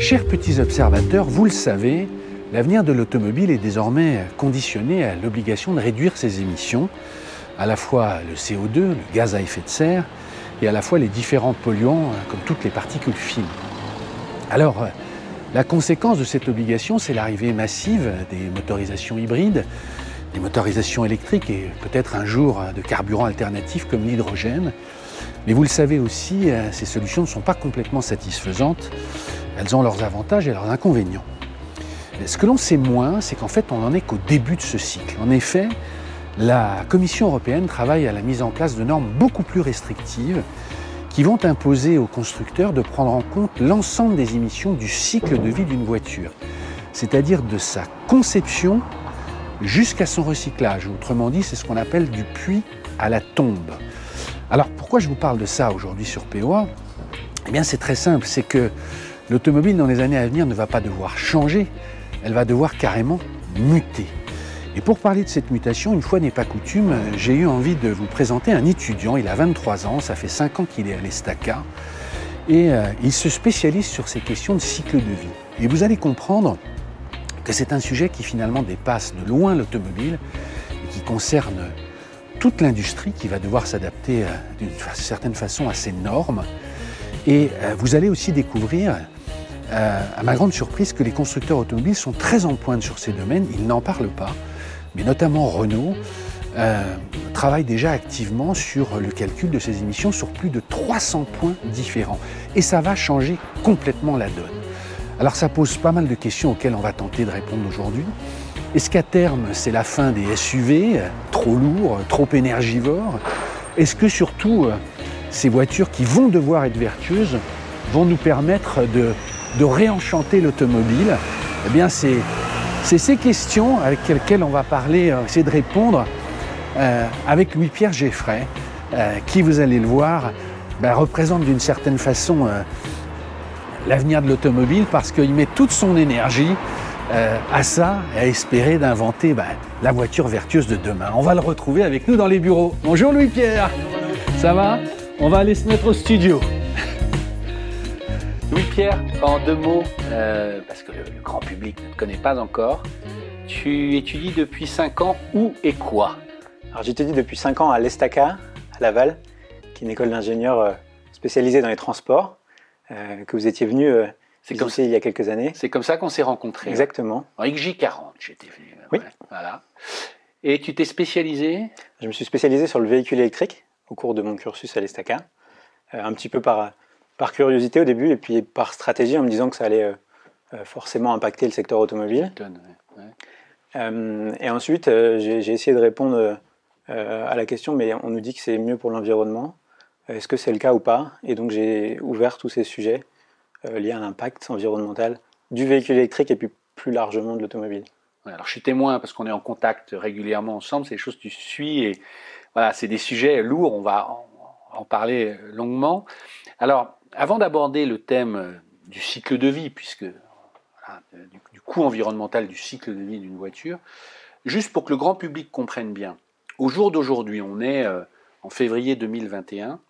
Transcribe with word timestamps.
Chers 0.00 0.24
petits 0.24 0.60
observateurs, 0.60 1.26
vous 1.26 1.44
le 1.44 1.50
savez, 1.50 2.08
l'avenir 2.54 2.84
de 2.84 2.90
l'automobile 2.90 3.50
est 3.50 3.58
désormais 3.58 4.24
conditionné 4.38 5.04
à 5.04 5.14
l'obligation 5.14 5.74
de 5.74 5.80
réduire 5.80 6.16
ses 6.16 6.40
émissions, 6.40 6.88
à 7.58 7.66
la 7.66 7.76
fois 7.76 8.20
le 8.26 8.34
CO2, 8.34 8.76
le 8.76 8.96
gaz 9.12 9.34
à 9.34 9.42
effet 9.42 9.60
de 9.60 9.68
serre, 9.68 10.06
et 10.62 10.68
à 10.68 10.72
la 10.72 10.80
fois 10.80 10.98
les 10.98 11.08
différents 11.08 11.52
polluants 11.52 12.12
comme 12.30 12.40
toutes 12.46 12.64
les 12.64 12.70
particules 12.70 13.12
fines. 13.12 13.44
Alors, 14.50 14.88
la 15.52 15.64
conséquence 15.64 16.18
de 16.18 16.24
cette 16.24 16.48
obligation, 16.48 16.98
c'est 16.98 17.12
l'arrivée 17.12 17.52
massive 17.52 18.10
des 18.30 18.48
motorisations 18.54 19.18
hybrides, 19.18 19.66
des 20.32 20.40
motorisations 20.40 21.04
électriques 21.04 21.50
et 21.50 21.70
peut-être 21.82 22.16
un 22.16 22.24
jour 22.24 22.62
de 22.74 22.80
carburants 22.80 23.26
alternatifs 23.26 23.84
comme 23.84 24.06
l'hydrogène. 24.06 24.72
Mais 25.46 25.52
vous 25.52 25.62
le 25.62 25.68
savez 25.68 25.98
aussi, 25.98 26.48
ces 26.72 26.86
solutions 26.86 27.22
ne 27.22 27.26
sont 27.26 27.40
pas 27.40 27.54
complètement 27.54 28.00
satisfaisantes. 28.00 28.90
Elles 29.58 29.74
ont 29.74 29.82
leurs 29.82 30.02
avantages 30.04 30.46
et 30.46 30.52
leurs 30.52 30.70
inconvénients. 30.70 31.24
Ce 32.26 32.36
que 32.36 32.46
l'on 32.46 32.56
sait 32.56 32.76
moins, 32.76 33.20
c'est 33.20 33.36
qu'en 33.36 33.48
fait, 33.48 33.72
on 33.72 33.78
n'en 33.78 33.94
est 33.94 34.02
qu'au 34.02 34.18
début 34.28 34.56
de 34.56 34.62
ce 34.62 34.76
cycle. 34.78 35.16
En 35.22 35.30
effet, 35.30 35.68
la 36.38 36.84
Commission 36.88 37.28
européenne 37.28 37.66
travaille 37.66 38.06
à 38.06 38.12
la 38.12 38.22
mise 38.22 38.42
en 38.42 38.50
place 38.50 38.76
de 38.76 38.84
normes 38.84 39.10
beaucoup 39.18 39.42
plus 39.42 39.60
restrictives 39.60 40.42
qui 41.08 41.22
vont 41.22 41.44
imposer 41.44 41.98
aux 41.98 42.06
constructeurs 42.06 42.72
de 42.72 42.82
prendre 42.82 43.10
en 43.10 43.22
compte 43.22 43.58
l'ensemble 43.58 44.16
des 44.16 44.36
émissions 44.36 44.74
du 44.74 44.88
cycle 44.88 45.40
de 45.40 45.48
vie 45.48 45.64
d'une 45.64 45.84
voiture, 45.84 46.30
c'est-à-dire 46.92 47.42
de 47.42 47.58
sa 47.58 47.82
conception 48.06 48.80
jusqu'à 49.60 50.06
son 50.06 50.22
recyclage. 50.22 50.86
Autrement 50.86 51.30
dit, 51.30 51.42
c'est 51.42 51.56
ce 51.56 51.64
qu'on 51.64 51.76
appelle 51.76 52.10
du 52.10 52.24
puits 52.24 52.62
à 52.98 53.08
la 53.08 53.20
tombe. 53.20 53.72
Alors 54.50 54.68
pourquoi 54.68 54.98
je 54.98 55.08
vous 55.08 55.14
parle 55.14 55.38
de 55.38 55.46
ça 55.46 55.70
aujourd'hui 55.70 56.04
sur 56.04 56.24
POA 56.24 56.66
Eh 57.46 57.52
bien 57.52 57.62
c'est 57.62 57.76
très 57.76 57.94
simple, 57.94 58.26
c'est 58.26 58.42
que 58.42 58.70
l'automobile 59.30 59.76
dans 59.76 59.86
les 59.86 60.00
années 60.00 60.18
à 60.18 60.26
venir 60.26 60.44
ne 60.44 60.54
va 60.54 60.66
pas 60.66 60.80
devoir 60.80 61.16
changer, 61.16 61.68
elle 62.24 62.32
va 62.32 62.44
devoir 62.44 62.76
carrément 62.76 63.20
muter. 63.56 64.06
Et 64.74 64.80
pour 64.80 64.98
parler 64.98 65.22
de 65.22 65.28
cette 65.28 65.52
mutation, 65.52 65.92
une 65.94 66.02
fois 66.02 66.18
n'est 66.18 66.32
pas 66.32 66.44
coutume, 66.44 66.94
j'ai 67.16 67.34
eu 67.34 67.46
envie 67.46 67.76
de 67.76 67.90
vous 67.90 68.06
présenter 68.06 68.52
un 68.52 68.64
étudiant. 68.64 69.16
Il 69.16 69.28
a 69.28 69.36
23 69.36 69.86
ans, 69.86 70.00
ça 70.00 70.16
fait 70.16 70.28
5 70.28 70.60
ans 70.60 70.64
qu'il 70.64 70.88
est 70.88 70.94
à 70.94 71.00
l'ESTACA. 71.00 71.62
Et 72.48 72.72
euh, 72.72 72.84
il 73.02 73.12
se 73.12 73.28
spécialise 73.28 73.86
sur 73.86 74.08
ces 74.08 74.20
questions 74.20 74.54
de 74.54 74.60
cycle 74.60 74.96
de 74.96 75.00
vie. 75.00 75.28
Et 75.60 75.68
vous 75.68 75.84
allez 75.84 75.96
comprendre 75.96 76.56
que 77.44 77.52
c'est 77.52 77.72
un 77.72 77.80
sujet 77.80 78.08
qui 78.08 78.24
finalement 78.24 78.62
dépasse 78.62 79.14
de 79.14 79.28
loin 79.28 79.54
l'automobile 79.54 80.18
et 80.70 80.88
qui 80.92 81.00
concerne 81.00 81.70
toute 82.40 82.60
l'industrie 82.60 83.12
qui 83.12 83.28
va 83.28 83.38
devoir 83.38 83.68
s'adapter 83.68 84.24
euh, 84.24 84.26
d'une 84.58 84.70
certaine 84.94 85.34
façon 85.34 85.68
à 85.68 85.74
ces 85.74 85.92
normes. 85.92 86.42
Et 87.26 87.50
euh, 87.62 87.74
vous 87.78 87.94
allez 87.94 88.08
aussi 88.08 88.32
découvrir 88.32 88.96
à 89.72 90.24
ma 90.24 90.34
grande 90.34 90.52
surprise 90.52 90.92
que 90.92 91.04
les 91.04 91.12
constructeurs 91.12 91.58
automobiles 91.58 91.94
sont 91.94 92.10
très 92.10 92.44
en 92.44 92.56
pointe 92.56 92.82
sur 92.82 92.98
ces 92.98 93.12
domaines, 93.12 93.46
ils 93.52 93.68
n'en 93.68 93.80
parlent 93.80 94.08
pas 94.08 94.34
mais 94.94 95.04
notamment 95.04 95.46
Renault, 95.48 95.94
euh, 96.56 96.82
travaille 97.32 97.64
déjà 97.64 97.92
activement 97.92 98.54
sur 98.54 98.98
le 98.98 99.08
calcul 99.08 99.50
de 99.50 99.58
ces 99.58 99.78
émissions 99.78 100.12
sur 100.12 100.28
plus 100.28 100.50
de 100.50 100.60
300 100.68 101.26
points 101.38 101.54
différents. 101.72 102.18
Et 102.56 102.62
ça 102.62 102.80
va 102.80 102.96
changer 102.96 103.38
complètement 103.62 104.16
la 104.16 104.28
donne. 104.28 104.50
Alors 105.20 105.36
ça 105.36 105.48
pose 105.48 105.76
pas 105.76 105.92
mal 105.92 106.08
de 106.08 106.14
questions 106.14 106.52
auxquelles 106.52 106.74
on 106.74 106.80
va 106.80 106.92
tenter 106.92 107.24
de 107.24 107.30
répondre 107.30 107.62
aujourd'hui. 107.68 108.04
Est-ce 108.72 108.88
qu'à 108.88 109.02
terme, 109.02 109.48
c'est 109.50 109.72
la 109.72 109.82
fin 109.82 110.12
des 110.12 110.36
SUV, 110.36 111.00
trop 111.32 111.56
lourds, 111.56 111.98
trop 112.08 112.28
énergivores 112.32 113.18
Est-ce 113.76 113.96
que 113.96 114.08
surtout, 114.08 114.66
euh, 114.66 114.76
ces 115.30 115.48
voitures 115.48 115.90
qui 115.90 116.04
vont 116.04 116.28
devoir 116.28 116.66
être 116.66 116.76
vertueuses 116.76 117.36
vont 117.92 118.04
nous 118.04 118.16
permettre 118.16 118.82
de, 118.86 119.64
réenchanter 119.64 120.40
l'automobile? 120.40 121.16
Eh 121.66 121.70
bien, 121.70 121.88
c'est 121.88 122.18
ces 122.84 123.16
questions 123.16 123.80
avec 123.80 124.06
lesquelles 124.06 124.44
on 124.44 124.50
va 124.50 124.62
parler, 124.62 125.10
euh, 125.10 125.24
essayer 125.24 125.42
de 125.42 125.50
répondre 125.50 126.06
euh, 126.76 127.08
avec 127.26 127.56
Louis-Pierre 127.56 127.92
Geffray, 127.92 128.46
qui, 129.26 129.42
vous 129.42 129.58
allez 129.58 129.80
le 129.80 129.86
voir, 129.88 130.32
ben, 130.80 130.94
représente 130.94 131.44
d'une 131.44 131.60
certaine 131.60 131.98
façon 131.98 132.48
l'avenir 133.88 134.20
de 134.20 134.28
l'automobile 134.28 134.84
parce 134.90 135.12
qu'il 135.12 135.32
met 135.32 135.46
toute 135.54 135.70
son 135.70 135.96
énergie 135.96 136.54
à 137.10 137.62
ça 137.62 138.02
et 138.14 138.18
à 138.18 138.26
espérer 138.26 138.78
d'inventer 138.78 139.34
ben, 139.34 139.46
la 139.82 139.92
voiture 139.92 140.28
vertueuse 140.28 140.66
de 140.68 140.76
demain. 140.76 141.10
On 141.14 141.22
va 141.22 141.34
le 141.34 141.40
retrouver 141.40 141.82
avec 141.82 142.06
nous 142.06 142.16
dans 142.16 142.26
les 142.26 142.38
bureaux. 142.38 142.74
Bonjour 142.82 143.12
Louis-Pierre, 143.12 143.70
ça 144.38 144.54
va? 144.54 144.78
On 145.18 145.28
va 145.28 145.38
aller 145.38 145.54
se 145.54 145.66
mettre 145.66 145.86
au 145.86 145.92
studio. 145.92 146.40
Louis-Pierre, 148.52 148.98
en 149.22 149.38
deux 149.44 149.56
mots, 149.56 149.82
euh, 150.12 150.60
parce 150.66 150.82
que 150.82 150.92
le, 150.92 151.04
grand 151.22 151.40
public 151.40 151.76
ne 151.82 151.92
te 151.92 151.96
connaît 151.96 152.16
pas 152.16 152.38
encore, 152.38 152.82
tu 153.46 153.96
étudies 153.96 154.32
depuis 154.32 154.66
5 154.66 155.00
ans 155.00 155.16
où 155.34 155.52
et 155.64 155.72
quoi? 155.72 156.16
Alors 156.70 156.84
j'étudie 156.84 157.12
depuis 157.12 157.36
5 157.36 157.60
ans 157.60 157.70
à 157.70 157.78
l'Estaca, 157.78 158.26
à 158.26 158.80
Laval, 158.80 159.18
qui 159.74 159.82
est 159.82 159.86
une 159.86 159.90
école 159.90 160.10
d'ingénieurs 160.10 160.60
euh, 160.60 160.72
spécialisée 161.12 161.60
dans 161.60 161.68
les 161.68 161.76
transports, 161.76 162.38
euh, 162.92 163.24
que 163.24 163.36
vous 163.36 163.46
étiez 163.46 163.66
venu 163.66 163.92
c'est 164.42 164.56
comme 164.56 164.70
il 164.78 164.88
y 164.88 164.94
a 164.94 165.00
quelques 165.00 165.28
années. 165.28 165.52
C'est 165.54 165.68
comme 165.68 165.82
ça 165.82 165.96
qu'on 165.96 166.08
s'est 166.08 166.22
rencontrés. 166.22 166.70
Exactement. 166.70 167.24
En 167.36 167.44
XJ40, 167.44 168.12
j'étais 168.18 168.46
venu. 168.46 168.76
Oui. 168.92 168.98
voilà. 169.28 169.62
Et 170.42 170.60
tu 170.60 170.74
t'es 170.74 170.84
spécialisé? 170.84 171.70
Je 172.00 172.06
me 172.06 172.12
suis 172.12 172.24
spécialisé 172.24 172.66
sur 172.66 172.80
le 172.80 172.88
véhicule 172.88 173.20
électrique 173.20 173.64
au 173.88 173.94
cours 173.94 174.14
de 174.14 174.22
mon 174.22 174.36
cursus 174.36 174.76
à 174.76 174.80
l'Estaca, 174.80 175.18
un 175.92 176.12
petit 176.14 176.28
peu 176.28 176.40
par 176.40 176.72
par 177.20 177.32
curiosité 177.32 177.78
au 177.82 177.84
début 177.84 178.08
et 178.08 178.16
puis 178.16 178.40
par 178.40 178.72
stratégie 178.72 179.18
en 179.18 179.22
me 179.22 179.28
disant 179.28 179.50
que 179.50 179.56
ça 179.56 179.66
allait 179.66 179.82
euh, 179.82 179.92
euh, 180.54 180.64
forcément 180.64 181.12
impacter 181.12 181.44
le 181.44 181.52
secteur 181.52 181.78
automobile. 181.78 182.32
Euh, 183.76 184.32
et 184.40 184.48
ensuite, 184.48 184.86
j'ai 184.86 185.52
essayé 185.52 185.76
de 185.76 185.80
répondre 185.82 186.38
à 186.88 187.36
la 187.36 187.46
question, 187.46 187.74
mais 187.74 187.92
on 187.92 188.08
nous 188.08 188.20
dit 188.20 188.32
que 188.32 188.40
c'est 188.40 188.56
mieux 188.56 188.78
pour 188.78 188.90
l'environnement. 188.90 189.54
Est-ce 190.08 190.28
que 190.28 190.38
c'est 190.38 190.50
le 190.50 190.58
cas 190.58 190.72
ou 190.72 190.80
pas? 190.80 191.12
Et 191.22 191.34
donc 191.34 191.50
j'ai 191.50 192.00
ouvert 192.00 192.38
tous 192.38 192.48
ces 192.48 192.64
sujets 192.64 193.04
liés 193.64 193.92
à 193.92 193.98
l'impact 193.98 194.50
environnemental 194.50 195.18
du 195.50 195.66
véhicule 195.66 195.96
électrique 195.96 196.30
et 196.30 196.36
puis 196.36 196.48
plus 196.74 196.92
largement 196.92 197.36
de 197.36 197.42
l'automobile. 197.42 197.84
alors 198.24 198.46
je 198.46 198.52
suis 198.52 198.62
témoin 198.62 199.00
parce 199.00 199.12
qu'on 199.12 199.26
est 199.26 199.32
en 199.32 199.40
contact 199.40 199.90
régulièrement 199.92 200.56
ensemble, 200.56 200.86
c'est 200.86 200.94
des 200.94 200.98
choses 200.98 201.16
que 201.16 201.22
tu 201.22 201.30
suis 201.30 201.84
et 201.84 202.00
voilà, 202.54 202.72
c'est 202.72 202.88
des 202.88 202.98
sujets 202.98 203.42
lourds, 203.42 203.74
on 203.74 203.82
va 203.82 204.08
en 204.72 204.84
parler 204.84 205.36
longuement. 205.52 206.04
Alors, 206.58 206.98
avant 207.12 207.38
d'aborder 207.38 207.86
le 207.86 207.98
thème 207.98 208.36
euh, 208.36 208.52
du 208.86 209.00
cycle 209.00 209.38
de 209.38 209.48
vie, 209.48 209.70
puisque 209.70 210.04
du, 211.12 211.60
coût 211.64 211.82
environnemental 211.82 212.48
du 212.48 212.56
cycle 212.56 212.94
de 212.94 213.02
vie 213.02 213.20
d'une 213.20 213.36
voiture, 213.36 213.78
juste 214.44 214.72
pour 214.72 214.84
que 214.84 214.90
le 214.90 214.96
grand 214.96 215.14
public 215.14 215.50
comprenne 215.50 215.92
bien, 215.92 216.16
au 216.58 216.68
jour 216.68 216.90
d'aujourd'hui, 216.90 217.40
on 217.40 217.60
est 217.60 217.84
euh, 217.84 218.02
en 218.42 218.50
février 218.50 218.96
2021, 218.96 219.80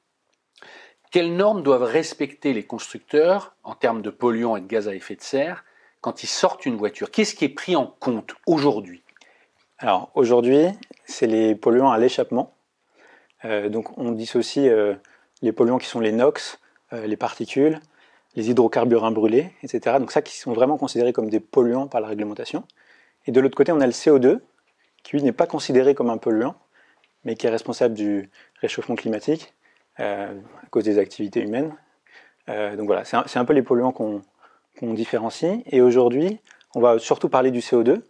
quelles 1.10 1.34
normes 1.34 1.62
doivent 1.62 1.82
respecter 1.82 2.52
les 2.52 2.62
constructeurs 2.62 3.54
en 3.64 3.74
termes 3.74 4.02
de 4.02 4.10
polluants 4.10 4.56
et 4.56 4.60
de 4.60 4.66
gaz 4.66 4.88
à 4.88 4.94
effet 4.94 5.16
de 5.16 5.22
serre 5.22 5.64
quand 6.00 6.22
ils 6.22 6.28
sortent 6.28 6.66
une 6.66 6.76
voiture? 6.76 7.10
Qu'est-ce 7.10 7.34
qui 7.34 7.44
est 7.44 7.50
pris 7.50 7.76
en 7.76 7.86
compte 7.86 8.34
aujourd'hui? 8.46 9.02
Alors 9.78 10.10
aujourd'hui, 10.14 10.66
c'est 11.04 11.26
les 11.26 11.54
polluants 11.54 11.90
à 11.90 11.98
l'échappement. 11.98 12.54
Euh, 13.44 13.68
donc 13.68 13.96
on 13.98 14.12
dissocie 14.12 14.70
les 15.42 15.52
polluants 15.52 15.78
qui 15.78 15.86
sont 15.86 16.00
les 16.00 16.12
NOx, 16.12 16.58
euh, 16.92 17.06
les 17.06 17.16
particules, 17.16 17.80
les 18.36 18.50
hydrocarbures 18.50 19.10
brûlés, 19.10 19.52
etc. 19.62 19.96
Donc 19.98 20.12
ça 20.12 20.22
qui 20.22 20.38
sont 20.38 20.52
vraiment 20.52 20.76
considérés 20.76 21.12
comme 21.12 21.30
des 21.30 21.40
polluants 21.40 21.86
par 21.86 22.00
la 22.00 22.08
réglementation. 22.08 22.64
Et 23.26 23.32
de 23.32 23.40
l'autre 23.40 23.56
côté, 23.56 23.72
on 23.72 23.80
a 23.80 23.86
le 23.86 23.92
CO2, 23.92 24.40
qui 25.02 25.16
lui 25.16 25.22
n'est 25.22 25.32
pas 25.32 25.46
considéré 25.46 25.94
comme 25.94 26.10
un 26.10 26.18
polluant, 26.18 26.54
mais 27.24 27.34
qui 27.34 27.46
est 27.46 27.50
responsable 27.50 27.94
du 27.94 28.30
réchauffement 28.60 28.94
climatique 28.94 29.52
euh, 29.52 29.59
à 30.00 30.66
cause 30.70 30.84
des 30.84 30.98
activités 30.98 31.40
humaines. 31.40 31.74
Euh, 32.48 32.76
donc 32.76 32.86
voilà, 32.86 33.04
c'est 33.04 33.36
un, 33.36 33.44
peu 33.44 33.52
les 33.52 33.62
polluants 33.62 33.92
qu'on 33.92 34.22
différencie. 34.94 35.60
Et 35.66 35.80
aujourd'hui, 35.80 36.40
on 36.74 36.80
va 36.80 36.98
surtout 36.98 37.28
parler 37.28 37.50
du 37.50 37.60
CO2. 37.60 38.02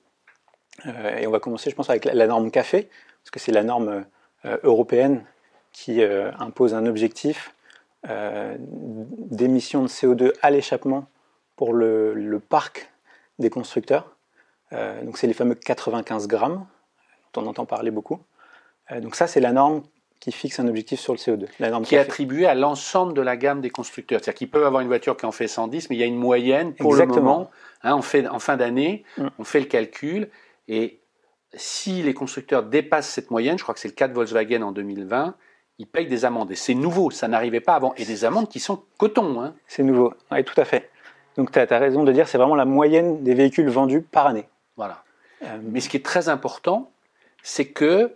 et 1.18 1.26
on 1.26 1.30
va 1.30 1.40
commencer, 1.40 1.70
je 1.70 1.74
pense, 1.74 1.90
avec 1.90 2.04
la, 2.04 2.26
norme 2.26 2.50
café, 2.50 2.88
parce 3.22 3.30
que 3.30 3.38
c'est 3.38 3.52
la 3.52 3.62
norme 3.62 4.04
européenne 4.62 5.24
qui 5.72 6.02
impose 6.02 6.74
un 6.74 6.86
objectif 6.86 7.54
euh, 8.08 8.56
d'émissions 8.58 9.82
de 9.82 9.88
CO2 9.88 10.32
à 10.40 10.50
l'échappement 10.50 11.06
pour 11.56 11.74
le, 11.74 12.40
parc 12.48 12.90
des 13.38 13.50
constructeurs. 13.50 14.16
Euh, 14.72 15.04
donc 15.04 15.18
c'est 15.18 15.26
les 15.26 15.34
fameux 15.34 15.54
95 15.54 16.26
grammes, 16.26 16.66
dont 17.34 17.42
on 17.42 17.46
entend 17.46 17.66
parler 17.66 17.90
beaucoup. 17.90 18.20
Euh, 18.90 19.00
donc 19.00 19.16
ça, 19.16 19.26
c'est 19.26 19.40
la 19.40 19.52
norme 19.52 19.82
qui 20.20 20.32
fixe 20.32 20.60
un 20.60 20.68
objectif 20.68 21.00
sur 21.00 21.14
le 21.14 21.18
CO2. 21.18 21.46
La 21.58 21.70
norme 21.70 21.84
qui 21.84 21.94
est 21.94 21.98
attribuée 21.98 22.46
à 22.46 22.54
l'ensemble 22.54 23.14
de 23.14 23.22
la 23.22 23.36
gamme 23.36 23.62
des 23.62 23.70
constructeurs. 23.70 24.20
C'est-à-dire 24.22 24.38
qu'ils 24.38 24.50
peuvent 24.50 24.66
avoir 24.66 24.82
une 24.82 24.88
voiture 24.88 25.16
qui 25.16 25.24
en 25.24 25.32
fait 25.32 25.48
110, 25.48 25.88
mais 25.88 25.96
il 25.96 25.98
y 25.98 26.02
a 26.02 26.06
une 26.06 26.18
moyenne 26.18 26.74
pour 26.74 26.94
le 26.94 27.06
moment. 27.06 27.50
Hein, 27.82 27.96
on 27.96 28.02
fait, 28.02 28.28
en 28.28 28.38
fin 28.38 28.58
d'année, 28.58 29.04
mm. 29.16 29.28
on 29.38 29.44
fait 29.44 29.60
le 29.60 29.66
calcul. 29.66 30.28
Et 30.68 31.00
si 31.54 32.02
les 32.02 32.12
constructeurs 32.12 32.64
dépassent 32.64 33.08
cette 33.08 33.30
moyenne, 33.30 33.56
je 33.56 33.62
crois 33.62 33.74
que 33.74 33.80
c'est 33.80 33.88
le 33.88 33.94
cas 33.94 34.08
de 34.08 34.12
Volkswagen 34.12 34.60
en 34.60 34.72
2020, 34.72 35.34
ils 35.78 35.86
payent 35.86 36.06
des 36.06 36.26
amendes. 36.26 36.52
Et 36.52 36.56
c'est 36.56 36.74
nouveau, 36.74 37.10
ça 37.10 37.26
n'arrivait 37.26 37.60
pas 37.60 37.74
avant. 37.74 37.94
Et 37.96 38.04
des 38.04 38.26
amendes 38.26 38.50
qui 38.50 38.60
sont 38.60 38.82
coton. 38.98 39.40
Hein. 39.42 39.54
C'est 39.66 39.82
nouveau, 39.82 40.12
oui, 40.30 40.44
tout 40.44 40.60
à 40.60 40.66
fait. 40.66 40.90
Donc 41.36 41.50
tu 41.50 41.58
as, 41.58 41.78
raison 41.78 42.04
de 42.04 42.12
dire 42.12 42.28
c'est 42.28 42.36
vraiment 42.36 42.56
la 42.56 42.66
moyenne 42.66 43.22
des 43.24 43.32
véhicules 43.32 43.68
vendus 43.70 44.02
par 44.02 44.26
année. 44.26 44.46
Voilà. 44.76 45.02
Euh, 45.42 45.58
Mais 45.62 45.80
ce 45.80 45.88
qui 45.88 45.96
est 45.96 46.04
très 46.04 46.28
important, 46.28 46.90
c'est 47.42 47.68
que 47.68 48.12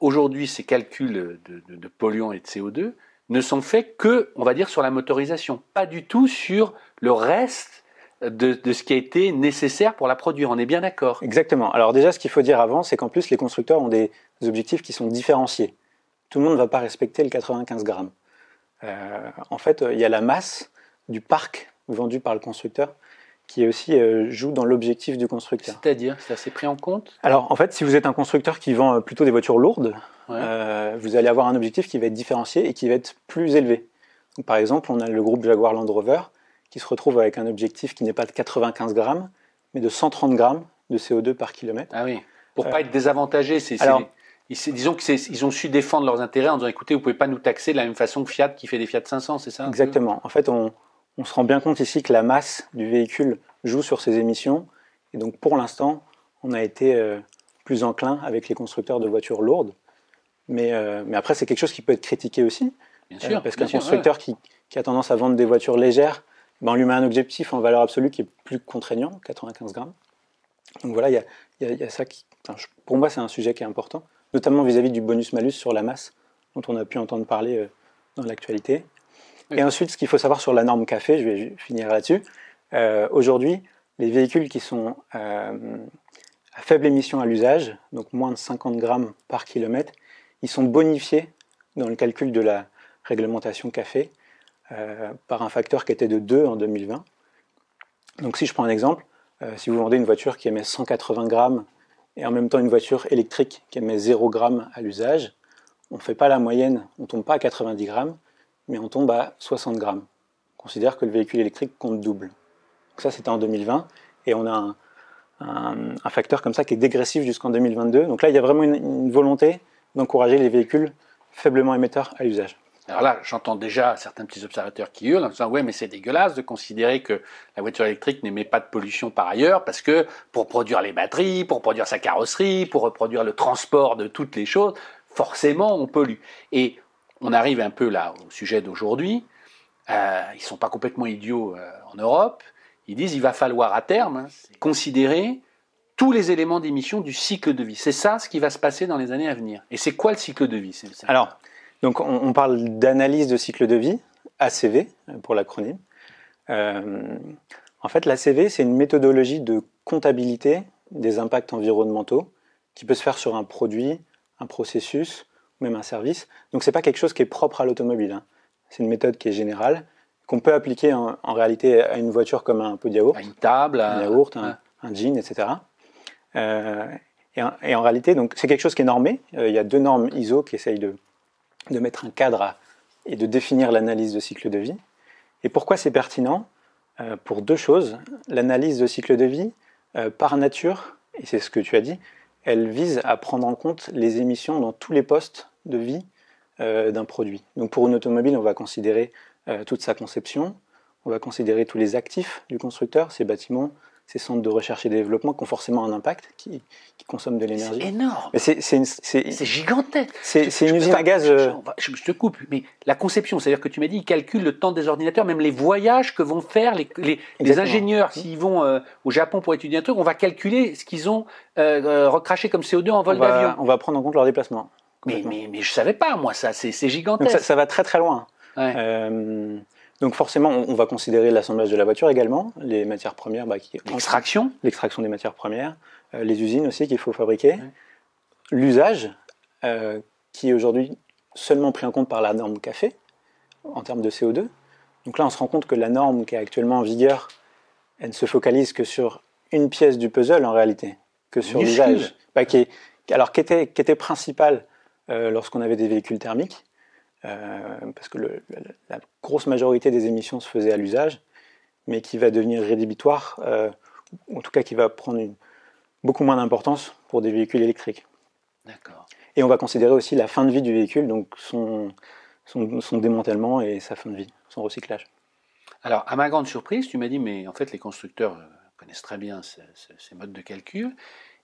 aujourd'hui, 0.00 0.46
ces 0.46 0.64
calculs 0.64 1.40
de, 1.46 1.88
polluants 1.88 2.32
et 2.32 2.40
de 2.40 2.46
CO2 2.46 2.92
ne 3.28 3.40
sont 3.40 3.60
faits 3.60 3.96
que, 3.96 4.30
on 4.36 4.44
va 4.44 4.54
dire, 4.54 4.68
sur 4.68 4.82
la 4.82 4.90
motorisation, 4.90 5.62
pas 5.74 5.86
du 5.86 6.04
tout 6.04 6.28
sur 6.28 6.74
le 7.00 7.12
reste 7.12 7.84
de, 8.22 8.72
ce 8.72 8.82
qui 8.82 8.92
a 8.92 8.96
été 8.96 9.32
nécessaire 9.32 9.94
pour 9.94 10.08
la 10.08 10.16
produire. 10.16 10.50
On 10.50 10.58
est 10.58 10.66
bien 10.66 10.80
d'accord 10.80 11.18
Exactement. 11.22 11.72
Alors 11.72 11.92
déjà, 11.92 12.12
ce 12.12 12.18
qu'il 12.18 12.30
faut 12.30 12.42
dire 12.42 12.60
avant, 12.60 12.82
c'est 12.82 12.96
qu'en 12.96 13.08
plus, 13.08 13.30
les 13.30 13.36
constructeurs 13.36 13.82
ont 13.82 13.88
des 13.88 14.10
objectifs 14.42 14.82
qui 14.82 14.92
sont 14.92 15.06
différenciés. 15.08 15.74
Tout 16.30 16.38
le 16.38 16.44
monde 16.44 16.54
ne 16.54 16.58
va 16.58 16.68
pas 16.68 16.78
respecter 16.80 17.22
le 17.22 17.30
95 17.30 17.84
grammes. 17.84 18.10
Euh, 18.84 19.30
en 19.50 19.58
fait, 19.58 19.84
il 19.90 19.98
y 19.98 20.04
a 20.04 20.08
la 20.08 20.20
masse 20.20 20.70
du 21.08 21.20
parc 21.20 21.72
vendu 21.88 22.20
par 22.20 22.34
le 22.34 22.40
constructeur 22.40 22.94
qui 23.46 23.66
aussi 23.66 23.98
euh, 23.98 24.30
joue 24.30 24.50
dans 24.50 24.64
l'objectif 24.64 25.16
du 25.16 25.28
constructeur. 25.28 25.76
C'est-à-dire, 25.82 26.16
c'est 26.18 26.50
pris 26.50 26.66
en 26.66 26.76
compte? 26.76 27.16
Alors, 27.22 27.50
en 27.50 27.56
fait, 27.56 27.72
si 27.72 27.84
vous 27.84 27.94
êtes 27.94 28.06
un 28.06 28.12
constructeur 28.12 28.58
qui 28.58 28.74
vend 28.74 28.96
euh, 28.96 29.00
plutôt 29.00 29.24
des 29.24 29.30
voitures 29.30 29.58
lourdes, 29.58 29.94
vous 30.28 31.16
allez 31.16 31.28
avoir 31.28 31.46
un 31.46 31.54
objectif 31.54 31.88
qui 31.88 31.98
va 31.98 32.06
être 32.06 32.12
différencié 32.12 32.68
et 32.68 32.74
qui 32.74 32.88
va 32.88 32.94
être 32.94 33.14
plus 33.28 33.54
élevé. 33.54 33.86
par 34.44 34.56
exemple, 34.56 34.90
on 34.90 34.98
a 34.98 35.06
le 35.06 35.22
groupe 35.22 35.44
Jaguar 35.44 35.72
Land 35.72 35.86
Rover 35.86 36.20
qui 36.70 36.80
se 36.80 36.86
retrouve 36.86 37.20
avec 37.20 37.38
un 37.38 37.46
objectif 37.46 37.94
qui 37.94 38.04
n'est 38.04 38.12
pas 38.12 38.26
de 38.26 38.32
95 38.32 38.92
grammes, 38.92 39.30
mais 39.72 39.80
de 39.80 39.88
130 39.88 40.34
grammes 40.34 40.64
de 40.90 40.98
CO2 40.98 41.34
par 41.34 41.52
kilomètre. 41.52 41.92
Ah 41.94 42.04
oui, 42.04 42.20
pour 42.54 42.68
pas 42.68 42.80
être 42.80 42.90
désavantagé, 42.90 43.60
c'est 43.60 43.78
disons 44.48 44.94
qu'ils 44.94 45.44
ont 45.44 45.50
su 45.50 45.68
défendre 45.68 46.06
leurs 46.06 46.20
intérêts 46.20 46.48
en 46.48 46.56
disant 46.56 46.68
écoutez, 46.68 46.94
vous 46.94 47.00
pouvez 47.00 47.14
pas 47.14 47.26
nous 47.26 47.38
taxer 47.38 47.72
de 47.72 47.76
la 47.76 47.84
même 47.84 47.94
façon 47.94 48.24
que 48.24 48.30
Fiat 48.30 48.50
qui 48.50 48.66
fait 48.66 48.78
des 48.78 48.86
Fiat 48.86 49.02
500, 49.04 49.38
c'est 49.38 49.50
ça 49.50 49.66
Exactement. 49.68 50.20
En 50.24 50.28
fait, 50.28 50.48
on, 50.48 50.72
se 51.24 51.34
rend 51.34 51.44
bien 51.44 51.60
compte 51.60 51.80
ici 51.80 52.02
que 52.02 52.12
la 52.12 52.22
masse 52.22 52.68
du 52.74 52.88
véhicule 52.88 53.38
joue 53.64 53.82
sur 53.82 54.00
ses 54.00 54.18
émissions. 54.18 54.66
Et 55.14 55.18
donc, 55.18 55.38
pour 55.38 55.56
l'instant, 55.56 56.04
on 56.42 56.52
a 56.52 56.62
été 56.62 56.94
euh, 56.94 57.18
plus 57.64 57.84
enclin 57.84 58.20
avec 58.22 58.48
les 58.48 58.54
constructeurs 58.54 59.00
de 59.00 59.08
voitures 59.08 59.42
lourdes. 59.42 59.72
Mais, 60.48 60.72
euh, 60.72 61.04
mais 61.06 61.16
après, 61.16 61.34
c'est 61.34 61.46
quelque 61.46 61.58
chose 61.58 61.72
qui 61.72 61.82
peut 61.82 61.92
être 61.92 62.02
critiqué 62.02 62.42
aussi. 62.42 62.72
Bien 63.10 63.18
sûr. 63.18 63.38
Euh, 63.38 63.40
parce 63.40 63.56
qu'un 63.56 63.68
constructeur 63.68 64.18
qui, 64.18 64.36
a 64.74 64.82
tendance 64.82 65.10
à 65.10 65.16
vendre 65.16 65.36
des 65.36 65.46
voitures 65.46 65.76
légères, 65.76 66.22
ben, 66.60 66.72
on 66.72 66.74
lui 66.74 66.84
met 66.84 66.94
un 66.94 67.04
objectif 67.04 67.54
en 67.54 67.60
valeur 67.60 67.80
absolue 67.80 68.10
qui 68.10 68.22
est 68.22 68.28
plus 68.44 68.60
contraignant, 68.60 69.20
95 69.24 69.72
grammes. 69.72 69.94
Donc 70.82 70.92
voilà, 70.92 71.08
il 71.10 71.24
y 71.60 71.82
a, 71.82 71.88
ça 71.88 72.04
qui. 72.04 72.24
pour 72.84 72.98
moi, 72.98 73.08
c'est 73.08 73.20
un 73.20 73.28
sujet 73.28 73.54
qui 73.54 73.62
est 73.62 73.66
important 73.66 74.02
notamment 74.36 74.64
vis-à-vis 74.64 74.90
du 74.90 75.00
bonus-malus 75.00 75.52
sur 75.52 75.72
la 75.72 75.82
masse, 75.82 76.12
dont 76.54 76.62
on 76.68 76.76
a 76.76 76.84
pu 76.84 76.98
entendre 76.98 77.24
parler 77.24 77.56
euh, 77.56 77.70
dans 78.16 78.24
l'actualité. 78.24 78.84
Et 79.50 79.62
ensuite, 79.62 79.90
ce 79.90 79.96
qu'il 79.96 80.08
faut 80.08 80.18
savoir 80.18 80.40
sur 80.40 80.52
la 80.52 80.64
norme 80.64 80.86
café, 80.86 81.18
je 81.18 81.24
vais 81.24 81.54
finir 81.58 81.88
là-dessus. 81.88 82.22
Euh, 82.72 83.08
aujourd'hui, 83.10 83.62
les 83.98 84.10
véhicules 84.10 84.48
qui 84.48 84.60
sont 84.60 84.96
euh, 85.14 85.78
à 86.54 86.62
faible 86.62 86.86
émission 86.86 87.20
à 87.20 87.26
l'usage, 87.26 87.76
donc 87.92 88.12
moins 88.12 88.30
de 88.30 88.36
50 88.36 88.76
grammes 88.76 89.12
par 89.28 89.44
kilomètre, 89.44 89.92
ils 90.42 90.48
sont 90.48 90.64
bonifiés 90.64 91.28
dans 91.76 91.88
le 91.88 91.94
calcul 91.94 92.32
de 92.32 92.40
la 92.40 92.66
réglementation 93.04 93.70
café 93.70 94.10
par 95.28 95.42
un 95.42 95.48
facteur 95.48 95.84
qui 95.84 95.92
était 95.92 96.08
de 96.08 96.18
2 96.18 96.44
en 96.44 96.56
2020. 96.56 97.04
Donc 98.20 98.36
si 98.36 98.46
je 98.46 98.52
prends 98.52 98.64
un 98.64 98.68
exemple, 98.68 99.06
si 99.56 99.70
vous 99.70 99.76
vendez 99.76 99.96
une 99.96 100.04
voiture 100.04 100.36
qui 100.36 100.48
émet 100.48 100.64
180 100.64 101.28
grammes 101.28 101.64
et 102.16 102.26
en 102.26 102.32
même 102.32 102.48
temps 102.48 102.58
une 102.58 102.68
voiture 102.68 103.06
électrique 103.12 103.62
qui 103.70 103.78
émet 103.78 103.96
0 103.96 104.32
g 104.32 104.40
à 104.74 104.80
l'usage, 104.80 105.34
on 105.90 105.96
ne 105.96 106.00
fait 106.00 106.16
pas 106.16 106.28
la 106.28 106.40
moyenne, 106.40 106.86
on 106.98 107.02
ne 107.02 107.06
tombe 107.06 107.24
pas 107.24 107.34
à 107.34 107.38
90 107.38 107.84
grammes, 107.84 108.16
mais 108.68 108.78
on 108.78 108.88
tombe 108.88 109.10
à 109.10 109.34
60 109.38 109.76
grammes. 109.76 110.04
On 110.58 110.62
considère 110.62 110.96
que 110.96 111.04
le 111.04 111.12
véhicule 111.12 111.40
électrique 111.40 111.72
compte 111.78 112.00
double. 112.00 112.28
Donc 112.28 113.00
ça, 113.00 113.10
c'était 113.10 113.28
en 113.28 113.38
2020, 113.38 113.86
et 114.26 114.34
on 114.34 114.46
a 114.46 114.74
un, 115.40 116.10
facteur 116.10 116.40
comme 116.42 116.54
ça 116.54 116.64
qui 116.64 116.74
est 116.74 116.78
dégressif 116.78 117.24
jusqu'en 117.24 117.50
2022. 117.50 118.06
Donc 118.06 118.22
là, 118.22 118.30
il 118.30 118.34
y 118.34 118.38
a 118.38 118.40
vraiment 118.40 118.62
une 118.62 119.10
volonté 119.10 119.60
d'encourager 119.94 120.38
les 120.38 120.48
véhicules 120.48 120.92
faiblement 121.30 121.74
émetteurs 121.74 122.14
à 122.18 122.24
l'usage. 122.24 122.56
Alors 122.88 123.02
là, 123.02 123.18
j'entends 123.24 123.56
déjà 123.56 123.96
certains 123.96 124.24
petits 124.26 124.44
observateurs 124.44 124.92
qui 124.92 125.08
hurlent 125.08 125.24
en 125.24 125.28
disant 125.28 125.48
ouais, 125.48 125.64
mais 125.64 125.72
c'est 125.72 125.88
dégueulasse 125.88 126.34
de 126.34 126.42
considérer 126.42 127.02
que 127.02 127.20
la 127.56 127.62
voiture 127.62 127.84
électrique 127.84 128.22
n'émet 128.22 128.44
pas 128.44 128.60
de 128.60 128.66
pollution 128.66 129.10
par 129.10 129.26
ailleurs, 129.26 129.64
parce 129.64 129.82
que 129.82 130.06
pour 130.30 130.46
produire 130.46 130.80
les 130.82 130.92
batteries, 130.92 131.44
pour 131.44 131.62
produire 131.62 131.88
sa 131.88 131.98
carrosserie, 131.98 132.64
pour 132.66 132.82
reproduire 132.82 133.24
le 133.24 133.32
transport 133.32 133.96
de 133.96 134.06
toutes 134.06 134.36
les 134.36 134.46
choses, 134.46 134.74
forcément 135.12 135.76
on 135.76 135.88
pollue. 135.88 136.20
Et 136.52 136.78
on 137.20 137.32
arrive 137.32 137.60
un 137.60 137.70
peu 137.70 137.88
là 137.88 138.14
au 138.26 138.30
sujet 138.30 138.60
d'aujourd'hui. 138.60 139.24
Euh, 139.90 140.22
ils 140.34 140.40
sont 140.40 140.56
pas 140.56 140.68
complètement 140.68 141.06
idiots 141.06 141.56
euh, 141.56 141.70
en 141.92 141.96
Europe. 141.96 142.42
Ils 142.88 142.96
disent 142.96 143.14
il 143.14 143.22
va 143.22 143.32
falloir 143.32 143.74
à 143.74 143.82
terme 143.82 144.28
considérer 144.60 145.40
tous 145.96 146.12
les 146.12 146.30
éléments 146.30 146.60
d'émission 146.60 147.00
du 147.00 147.12
cycle 147.12 147.54
de 147.54 147.64
vie. 147.64 147.74
C'est 147.74 147.92
ça 147.92 148.18
ce 148.18 148.28
qui 148.28 148.38
va 148.38 148.50
se 148.50 148.58
passer 148.58 148.86
dans 148.86 148.98
les 148.98 149.12
années 149.12 149.28
à 149.28 149.34
venir. 149.34 149.62
Et 149.70 149.76
c'est 149.76 149.92
quoi 149.92 150.12
le 150.12 150.18
cycle 150.18 150.46
de 150.46 150.56
vie 150.56 150.78
Alors, 151.06 151.38
on, 151.82 152.32
parle 152.32 152.78
d'analyse 152.78 153.28
de 153.28 153.36
cycle 153.36 153.66
de 153.66 153.76
vie, 153.76 153.98
ACV 154.38 154.88
pour 155.22 155.34
l'acronyme. 155.34 155.78
Euh, 156.50 157.16
en 157.80 157.88
fait, 157.88 158.04
l'ACV, 158.04 158.48
c'est 158.50 158.62
une 158.62 158.76
méthodologie 158.76 159.40
de 159.40 159.62
comptabilité 159.84 160.62
des 160.90 161.18
impacts 161.18 161.52
environnementaux 161.52 162.32
qui 162.74 162.84
peut 162.84 162.94
se 162.94 163.02
faire 163.02 163.18
sur 163.18 163.36
un 163.36 163.44
produit, 163.44 164.00
un 164.38 164.46
processus, 164.46 165.26
même 165.60 165.76
un 165.76 165.82
service. 165.82 166.28
Donc 166.52 166.62
c'est 166.62 166.72
pas 166.72 166.82
quelque 166.82 166.98
chose 166.98 167.12
qui 167.12 167.22
est 167.22 167.26
propre 167.26 167.60
à 167.60 167.64
l'automobile. 167.64 168.12
Hein. 168.12 168.22
C'est 168.68 168.82
une 168.82 168.88
méthode 168.88 169.16
qui 169.16 169.28
est 169.28 169.32
générale, 169.32 169.84
qu'on 170.26 170.40
peut 170.40 170.52
appliquer 170.52 170.92
en, 170.92 171.16
réalité 171.24 171.82
à 171.82 171.98
une 171.98 172.10
voiture 172.10 172.42
comme 172.42 172.60
un 172.60 172.76
pot 172.76 172.88
de 172.88 172.94
yaourt. 172.94 173.16
À 173.16 173.22
une 173.22 173.34
table. 173.34 173.80
Un 173.80 174.02
yaourt, 174.02 174.36
un, 174.36 174.58
jean, 174.92 175.16
etc. 175.16 175.48
Euh, 176.34 176.86
et, 177.36 177.74
en, 177.74 177.82
réalité, 177.82 178.14
donc 178.14 178.32
c'est 178.36 178.48
quelque 178.48 178.60
chose 178.60 178.74
qui 178.74 178.82
est 178.82 178.86
normé. 178.86 179.20
Euh, 179.34 179.48
il 179.48 179.54
y 179.54 179.58
a 179.58 179.64
deux 179.64 179.78
normes 179.78 180.08
ISO 180.12 180.42
qui 180.42 180.56
essayent 180.56 180.78
de, 180.78 180.96
de 181.70 181.78
mettre 181.78 182.04
un 182.04 182.10
cadre 182.10 182.56
et 183.04 183.16
de 183.16 183.26
définir 183.26 183.70
l'analyse 183.70 184.12
de 184.12 184.20
cycle 184.20 184.50
de 184.50 184.58
vie. 184.58 184.74
Et 185.44 185.48
pourquoi 185.48 185.76
c'est 185.76 185.92
pertinent? 185.92 186.48
Euh, 187.00 187.16
Pour 187.22 187.42
deux 187.42 187.56
choses. 187.56 187.98
L'analyse 188.26 188.78
de 188.78 188.86
cycle 188.86 189.16
de 189.16 189.24
vie, 189.24 189.52
par 190.18 190.36
nature, 190.36 190.98
et 191.14 191.24
c'est 191.24 191.38
ce 191.38 191.48
que 191.48 191.60
tu 191.60 191.74
as 191.74 191.80
dit, 191.80 191.98
elle 192.46 192.70
vise 192.70 193.02
à 193.04 193.18
prendre 193.18 193.46
en 193.46 193.54
compte 193.54 193.90
les 193.92 194.22
émissions 194.22 194.58
dans 194.58 194.72
tous 194.72 194.92
les 194.92 195.02
postes 195.02 195.50
de 195.66 195.76
vie 195.76 196.06
euh, 196.60 196.90
d'un 196.90 197.04
produit. 197.04 197.44
Donc 197.56 197.70
pour 197.70 197.86
une 197.86 197.94
automobile, 197.94 198.36
on 198.36 198.42
va 198.42 198.54
considérer 198.54 199.12
toute 199.64 199.80
sa 199.80 199.94
conception, 199.94 200.56
on 201.04 201.10
va 201.10 201.20
considérer 201.20 201.66
tous 201.66 201.78
les 201.78 201.94
actifs 201.94 202.42
du 202.48 202.58
constructeur, 202.58 203.12
ses 203.12 203.22
bâtiments, 203.22 203.70
ces 204.06 204.20
centres 204.20 204.42
de 204.42 204.48
recherche 204.48 204.86
et 204.86 204.88
développement 204.88 205.32
qui 205.32 205.42
ont 205.42 205.46
forcément 205.46 205.84
un 205.84 205.92
impact, 205.92 206.28
qui, 206.36 206.62
consomment 207.08 207.38
de 207.38 207.46
l'énergie. 207.46 207.80
C'est 207.80 207.88
énorme. 207.88 208.30
C'est 208.34 209.44
gigantesque. 209.44 210.12
C'est 210.22 210.68
une 210.68 210.74
usine 210.74 210.94
à 210.94 211.04
gaz. 211.04 211.30
Euh, 211.30 211.52
je, 211.78 211.92
te 212.02 212.10
coupe, 212.10 212.36
mais 212.50 212.64
la 212.84 212.96
conception, 212.96 213.38
c'est-à-dire 213.38 213.60
que 213.60 213.68
tu 213.68 213.78
m'as 213.78 213.86
dit, 213.86 213.98
ils 213.98 214.04
calculent 214.04 214.42
le 214.42 214.58
temps 214.58 214.72
des 214.72 214.88
ordinateurs, 214.88 215.24
même 215.24 215.38
les 215.38 215.52
voyages 215.52 216.16
que 216.16 216.24
vont 216.24 216.40
faire 216.40 216.74
les, 216.74 216.88
les, 217.38 217.58
ingénieurs 217.60 218.12
s'ils 218.12 218.38
vont 218.38 218.64
euh, 218.64 218.80
au 219.04 219.12
Japon 219.12 219.40
pour 219.40 219.54
étudier 219.54 219.78
un 219.78 219.82
truc, 219.82 219.96
on 219.96 220.02
va 220.02 220.14
calculer 220.14 220.74
ce 220.74 220.84
qu'ils 220.84 221.08
ont 221.08 221.26
euh, 221.58 222.08
recraché 222.08 222.48
comme 222.48 222.62
CO2 222.62 222.90
en 222.90 223.04
vol 223.04 223.20
d'avion. 223.20 223.54
On 223.58 223.64
va 223.64 223.78
prendre 223.78 224.00
en 224.00 224.02
compte 224.02 224.14
leur 224.14 224.24
déplacement. 224.24 224.70
Mais, 225.06 225.22
mais, 225.24 225.48
mais 225.48 225.62
je 225.62 225.70
savais 225.70 225.92
pas, 225.92 226.16
moi, 226.16 226.34
ça, 226.34 226.52
c'est 226.52 226.88
gigantesque. 226.88 227.30
Ça, 227.30 227.38
ça, 227.38 227.54
va 227.54 227.66
très 227.66 227.84
très 227.84 227.98
loin. 227.98 228.26
Donc 230.00 230.14
forcément, 230.14 230.50
on, 230.50 230.74
va 230.74 230.86
considérer 230.86 231.30
l'assemblage 231.30 231.70
de 231.70 231.76
la 231.76 231.84
voiture 231.84 232.10
également, 232.10 232.52
les 232.60 232.84
matières 232.84 233.14
premières. 233.14 233.46
Bah, 233.46 233.56
l'extraction 233.86 234.52
L'extraction 234.62 235.02
des 235.02 235.08
matières 235.08 235.32
premières, 235.32 235.76
euh, 236.14 236.22
les 236.22 236.42
usines 236.42 236.66
aussi 236.66 236.86
qu'il 236.86 236.98
faut 236.98 237.12
fabriquer, 237.12 237.56
l'usage, 238.50 239.10
euh, 239.64 240.00
qui 240.32 240.50
est 240.50 240.52
aujourd'hui 240.52 240.98
seulement 241.34 241.72
pris 241.72 241.86
en 241.86 241.92
compte 241.92 242.08
par 242.08 242.20
la 242.20 242.34
norme 242.34 242.58
café, 242.58 242.94
en 243.64 243.82
termes 243.82 244.02
de 244.02 244.10
CO2. 244.10 244.48
Donc 245.06 245.18
là, 245.18 245.26
on 245.26 245.30
se 245.30 245.38
rend 245.38 245.46
compte 245.46 245.66
que 245.66 245.74
la 245.74 245.88
norme 245.88 246.26
qui 246.26 246.34
est 246.34 246.38
actuellement 246.38 246.78
en 246.78 246.82
vigueur, 246.82 247.28
elle 247.98 248.08
ne 248.08 248.14
se 248.14 248.26
focalise 248.26 248.72
que 248.72 248.84
sur 248.84 249.22
une 249.52 249.70
pièce 249.70 249.96
du 249.96 250.10
puzzle 250.10 250.44
en 250.44 250.52
réalité, 250.52 250.98
que 251.30 251.40
sur 251.40 251.60
l'usage. 251.60 252.14
Bah, 252.34 252.44
qui 252.44 252.68
alors 253.10 253.32
qui 253.32 253.40
était, 253.40 253.68
qui 253.68 253.80
était 253.80 253.94
principal 253.94 254.64
euh, 255.10 255.30
lorsqu'on 255.30 255.60
avait 255.60 255.76
des 255.76 255.88
véhicules 255.88 256.18
thermiques, 256.18 256.64
parce 257.22 258.08
que 258.08 258.18
la 258.88 259.00
grosse 259.22 259.46
majorité 259.46 259.90
des 259.90 260.06
émissions 260.06 260.40
se 260.40 260.48
faisait 260.48 260.72
à 260.72 260.76
l'usage, 260.76 261.20
mais 261.86 262.00
qui 262.00 262.18
va 262.18 262.30
devenir 262.30 262.62
rédhibitoire, 262.62 263.40
euh, 263.44 263.70
en 264.34 264.40
tout 264.40 264.50
cas 264.50 264.62
qui 264.62 264.74
va 264.74 264.88
prendre 264.88 265.34
beaucoup 266.04 266.24
moins 266.24 266.36
d'importance 266.36 266.94
pour 267.08 267.22
des 267.22 267.30
véhicules 267.30 267.62
électriques. 267.62 268.06
D'accord. 268.64 269.06
Et 269.36 269.42
on 269.42 269.48
va 269.48 269.58
considérer 269.58 269.92
aussi 269.92 270.16
la 270.16 270.26
fin 270.26 270.44
de 270.44 270.50
vie 270.50 270.62
du 270.62 270.72
véhicule, 270.72 271.06
donc 271.06 271.34
son, 271.36 271.92
son, 272.44 272.98
démantèlement 272.98 273.60
et 273.60 273.80
sa 273.80 273.96
fin 273.96 274.10
de 274.10 274.16
vie, 274.16 274.32
son 274.48 274.62
recyclage. 274.62 275.04
Alors, 275.82 276.04
à 276.06 276.16
ma 276.16 276.28
grande 276.30 276.46
surprise, 276.46 276.88
tu 276.88 276.98
m'as 276.98 277.08
dit, 277.08 277.18
mais 277.18 277.46
en 277.46 277.52
fait, 277.52 277.70
les 277.70 277.78
constructeurs 277.78 278.36
euh, 278.38 278.44
connaissent 278.76 279.02
très 279.02 279.18
bien 279.18 279.42
ces, 279.42 280.14
modes 280.14 280.32
de 280.32 280.40
calcul. 280.40 280.96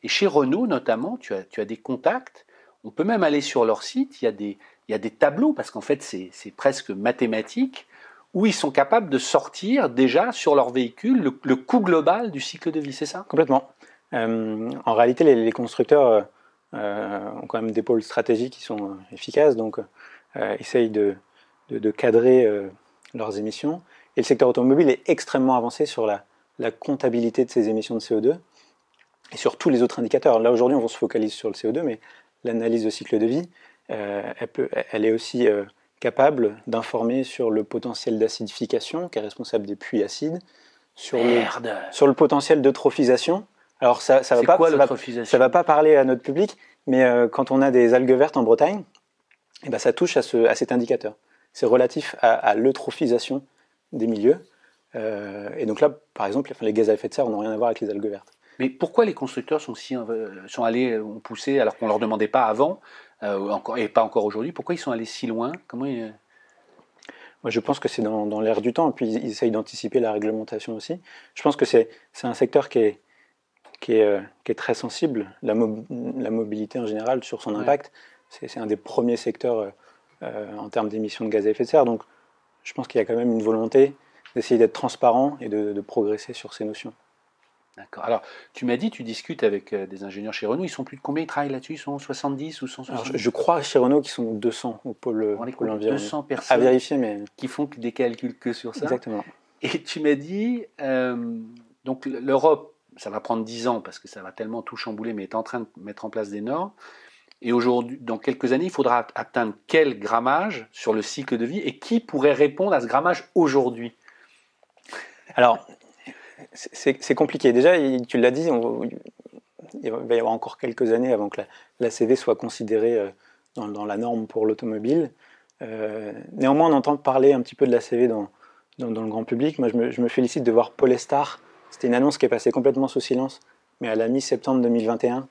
Et 0.02 0.08
chez 0.08 0.26
Renault, 0.26 0.66
notamment, 0.66 1.16
tu 1.16 1.34
as, 1.34 1.44
tu 1.44 1.60
as 1.60 1.64
des 1.64 1.76
contacts. 1.76 2.46
On 2.82 2.90
peut 2.90 3.04
même 3.04 3.22
aller 3.22 3.40
sur 3.40 3.64
leur 3.64 3.82
site. 3.82 4.20
Il 4.20 4.24
y 4.24 4.28
a 4.28 4.32
des, 4.32 4.58
il 4.92 4.94
y 4.94 4.96
a 4.96 4.98
des 4.98 5.10
tableaux, 5.10 5.54
parce 5.54 5.70
qu'en 5.70 5.80
fait 5.80 6.02
c'est 6.02 6.50
presque 6.54 6.90
mathématique, 6.90 7.86
où 8.34 8.44
ils 8.44 8.52
sont 8.52 8.70
capables 8.70 9.08
de 9.08 9.18
sortir 9.18 9.88
déjà 9.88 10.32
sur 10.32 10.54
leur 10.54 10.70
véhicule 10.70 11.32
le, 11.42 11.56
coût 11.56 11.80
global 11.80 12.30
du 12.30 12.40
cycle 12.40 12.70
de 12.70 12.80
vie, 12.80 12.92
c'est 12.92 13.06
ça? 13.06 13.24
Complètement. 13.28 13.70
Euh, 14.12 14.70
en 14.84 14.94
réalité, 14.94 15.24
les, 15.24 15.52
constructeurs 15.52 16.26
euh, 16.74 17.30
ont 17.42 17.46
quand 17.46 17.60
même 17.60 17.70
des 17.70 17.82
pôles 17.82 18.02
stratégiques 18.02 18.54
qui 18.54 18.62
sont 18.62 18.96
efficaces, 19.12 19.56
donc 19.56 19.78
essayent 20.58 20.90
de, 20.90 21.16
cadrer 21.96 22.46
leurs 23.14 23.38
émissions. 23.38 23.80
Et 24.16 24.20
le 24.20 24.26
secteur 24.26 24.48
automobile 24.48 24.90
est 24.90 25.08
extrêmement 25.08 25.56
avancé 25.56 25.86
sur 25.86 26.06
la, 26.06 26.24
comptabilité 26.78 27.44
de 27.44 27.50
ces 27.50 27.68
émissions 27.68 27.94
de 27.96 28.00
CO2 28.00 28.36
et 29.32 29.36
sur 29.36 29.56
tous 29.56 29.68
les 29.68 29.82
autres 29.82 29.98
indicateurs. 29.98 30.38
Là, 30.38 30.52
aujourd'hui, 30.52 30.76
on 30.76 30.86
se 30.86 30.96
focalise 30.96 31.32
sur 31.32 31.48
le 31.48 31.54
CO2, 31.54 31.82
mais 31.82 31.98
l'analyse 32.44 32.84
de 32.84 32.90
cycle 32.90 33.18
de 33.18 33.26
vie, 33.26 33.42
euh, 33.42 33.46
elle, 33.92 34.48
peut, 34.48 34.68
elle, 34.90 35.04
est 35.04 35.12
aussi 35.12 35.46
euh, 35.46 35.64
capable 36.00 36.56
d'informer 36.66 37.24
sur 37.24 37.50
le 37.50 37.64
potentiel 37.64 38.18
d'acidification, 38.18 39.08
qui 39.08 39.18
est 39.18 39.22
responsable 39.22 39.66
des 39.66 39.76
puits 39.76 40.02
acides, 40.02 40.38
sur, 40.94 41.18
le, 41.18 41.42
sur 41.90 42.06
le 42.06 42.12
potentiel 42.12 42.60
d'eutrophisation. 42.62 43.46
Alors, 43.80 44.02
ça 44.02 44.20
ne 44.20 44.46
va, 44.46 44.58
pas, 44.58 45.24
ça 45.24 45.38
va 45.38 45.48
pas 45.48 45.64
parler 45.64 45.96
à 45.96 46.04
notre 46.04 46.22
public, 46.22 46.56
mais 46.86 47.02
euh, 47.04 47.28
quand 47.28 47.50
on 47.50 47.62
a 47.62 47.70
des 47.70 47.94
algues 47.94 48.12
vertes 48.12 48.36
en 48.36 48.42
Bretagne, 48.42 48.84
eh 49.64 49.70
ben, 49.70 49.78
ça 49.78 49.92
touche 49.92 50.16
à, 50.16 50.22
ce, 50.22 50.44
à 50.46 50.54
cet 50.54 50.72
indicateur. 50.72 51.14
C'est 51.52 51.66
relatif 51.66 52.16
à, 52.20 52.32
à 52.32 52.54
l'eutrophisation 52.54 53.44
des 53.92 54.06
milieux. 54.06 54.38
et 54.94 55.66
donc 55.66 55.80
là, 55.80 55.90
par 56.14 56.26
exemple, 56.26 56.52
les 56.60 56.72
gaz 56.72 56.88
à 56.90 56.94
effet 56.94 57.08
de 57.08 57.14
serre 57.14 57.28
n'ont 57.28 57.40
rien 57.40 57.52
à 57.52 57.56
voir 57.56 57.68
avec 57.68 57.80
les 57.80 57.90
algues 57.90 58.06
vertes. 58.06 58.32
Mais 58.58 58.68
pourquoi 58.68 59.04
les 59.04 59.14
constructeurs 59.14 59.60
sont, 59.60 59.74
si, 59.74 59.96
euh, 59.96 60.28
sont 60.46 60.64
allés, 60.64 60.92
euh, 60.92 61.02
ont 61.02 61.20
poussé, 61.20 61.58
alors 61.58 61.76
qu'on 61.76 61.86
ne 61.86 61.90
leur 61.90 61.98
demandait 61.98 62.28
pas 62.28 62.44
avant, 62.44 62.80
euh, 63.11 63.11
encore, 63.22 63.78
et 63.78 63.88
pas 63.88 64.02
encore 64.02 64.24
aujourd'hui, 64.24 64.52
pourquoi 64.52 64.74
ils 64.74 64.78
sont 64.78 64.90
allés 64.90 65.04
si 65.04 65.26
loin? 65.26 65.52
Comment 65.68 65.86
Moi, 65.86 66.12
je 67.46 67.60
pense 67.60 67.78
que 67.78 67.88
c'est 67.88 68.02
dans, 68.02 68.40
l'air 68.40 68.60
du 68.60 68.72
temps, 68.72 68.90
et 68.90 68.92
puis 68.92 69.08
ils 69.08 69.26
essayent 69.26 69.50
d'anticiper 69.50 70.00
la 70.00 70.12
réglementation 70.12 70.74
aussi. 70.74 71.00
Je 71.34 71.42
pense 71.42 71.56
que 71.56 71.64
c'est 71.64 71.88
un 72.22 72.34
secteur 72.34 72.68
qui 72.68 72.78
est, 72.78 73.00
qui 73.80 73.94
est, 73.94 74.20
qui 74.44 74.52
est 74.52 74.56
très 74.56 74.74
sensible, 74.74 75.34
la, 75.42 75.54
la, 75.54 76.30
mobilité 76.30 76.78
en 76.78 76.86
général, 76.86 77.22
sur 77.24 77.42
son 77.42 77.54
impact. 77.54 77.92
C'est 78.28 78.58
un 78.58 78.66
des 78.66 78.76
premiers 78.76 79.16
secteurs 79.16 79.72
en 80.22 80.68
termes 80.68 80.88
d'émissions 80.88 81.24
de 81.24 81.30
gaz 81.30 81.46
à 81.46 81.50
effet 81.50 81.64
de 81.64 81.68
serre. 81.68 81.84
Donc, 81.84 82.02
je 82.64 82.72
pense 82.74 82.88
qu'il 82.88 82.98
y 83.00 83.02
a 83.02 83.04
quand 83.04 83.16
même 83.16 83.32
une 83.32 83.42
volonté 83.42 83.94
d'essayer 84.34 84.58
d'être 84.58 84.72
transparent 84.72 85.36
et 85.40 85.48
de 85.48 85.80
progresser 85.80 86.32
sur 86.32 86.54
ces 86.54 86.64
notions. 86.64 86.92
D'accord. 87.76 88.04
Alors, 88.04 88.22
tu 88.52 88.66
m'as 88.66 88.76
dit, 88.76 88.90
tu 88.90 89.02
discutes 89.02 89.42
avec 89.42 89.72
euh, 89.72 89.86
des 89.86 90.04
ingénieurs 90.04 90.34
chez 90.34 90.44
Renault. 90.44 90.64
Ils 90.64 90.68
sont 90.68 90.84
plus 90.84 90.98
de 90.98 91.02
combien? 91.02 91.24
Ils 91.24 91.26
travaillent 91.26 91.50
là-dessus? 91.50 91.74
Ils 91.74 91.78
sont 91.78 91.98
70 91.98 92.60
ou 92.62 92.66
160 92.68 93.16
je, 93.16 93.30
crois 93.30 93.62
chez 93.62 93.78
Renault 93.78 94.02
qu'ils 94.02 94.10
sont 94.10 94.34
200 94.34 94.80
au 94.84 94.92
pôle, 94.92 95.36
pôle 95.56 95.70
environnement. 95.70 95.98
200 95.98 96.22
personnes 96.24 96.60
à 96.60 96.62
vérifier, 96.62 96.98
mais 96.98 97.24
qui 97.36 97.48
font 97.48 97.68
des 97.78 97.92
calculs 97.92 98.38
que 98.38 98.52
sur 98.52 98.74
ça? 98.74 98.82
Exactement. 98.82 99.24
Et 99.62 99.82
tu 99.82 100.00
m'as 100.00 100.16
dit, 100.16 100.64
euh, 100.80 101.38
donc 101.84 102.04
l'Europe, 102.04 102.74
ça 102.96 103.08
va 103.08 103.20
prendre 103.20 103.44
10 103.44 103.68
ans 103.68 103.80
parce 103.80 103.98
que 103.98 104.08
ça 104.08 104.22
va 104.22 104.32
tellement 104.32 104.60
tout 104.60 104.76
chambouler, 104.76 105.14
mais 105.14 105.22
est 105.22 105.34
en 105.34 105.42
train 105.42 105.60
de 105.60 105.66
mettre 105.78 106.04
en 106.04 106.10
place 106.10 106.28
des 106.28 106.42
normes. 106.42 106.72
Et 107.40 107.52
aujourd'hui, 107.52 107.98
dans 108.00 108.18
quelques 108.18 108.52
années, 108.52 108.66
il 108.66 108.70
faudra 108.70 109.06
atteindre 109.14 109.54
quel 109.66 109.98
grammage 109.98 110.68
sur 110.72 110.92
le 110.92 111.02
cycle 111.02 111.38
de 111.38 111.44
vie 111.44 111.58
et 111.58 111.78
qui 111.78 112.00
pourrait 112.00 112.34
répondre 112.34 112.72
à 112.72 112.80
ce 112.80 112.86
grammage 112.86 113.28
aujourd'hui? 113.34 113.96
Alors, 115.34 115.66
c'est 116.52 117.14
compliqué. 117.14 117.52
Déjà, 117.52 117.74
tu 118.06 118.18
l'as 118.18 118.30
dit, 118.30 118.48
il 119.82 119.90
va 119.90 120.14
y 120.14 120.18
avoir 120.18 120.32
encore 120.32 120.58
quelques 120.58 120.92
années 120.92 121.12
avant 121.12 121.28
que 121.28 121.40
la, 121.80 121.90
CV 121.90 122.16
soit 122.16 122.36
considérée 122.36 122.98
euh, 122.98 123.08
dans, 123.56 123.84
la 123.84 123.96
norme 123.96 124.26
pour 124.26 124.46
l'automobile. 124.46 125.10
Euh, 125.62 126.12
néanmoins, 126.32 126.68
on 126.68 126.72
entend 126.72 126.96
parler 126.96 127.32
un 127.32 127.40
petit 127.40 127.54
peu 127.54 127.66
de 127.66 127.72
la 127.72 127.80
CV 127.80 128.08
dans, 128.08 128.28
dans, 128.78 129.02
le 129.02 129.08
grand 129.08 129.24
public. 129.24 129.58
Moi, 129.58 129.68
je 129.68 130.00
me, 130.00 130.08
félicite 130.08 130.44
de 130.44 130.52
voir 130.52 130.72
Polestar. 130.72 131.40
C'était 131.70 131.86
une 131.86 131.94
annonce 131.94 132.18
qui 132.18 132.26
est 132.26 132.30
passée 132.30 132.50
complètement 132.50 132.88
sous 132.88 133.00
silence, 133.00 133.40
mais 133.80 133.88
à 133.88 133.94
la 133.94 134.08
mi-septembre 134.08 134.60
2021, 134.60 135.28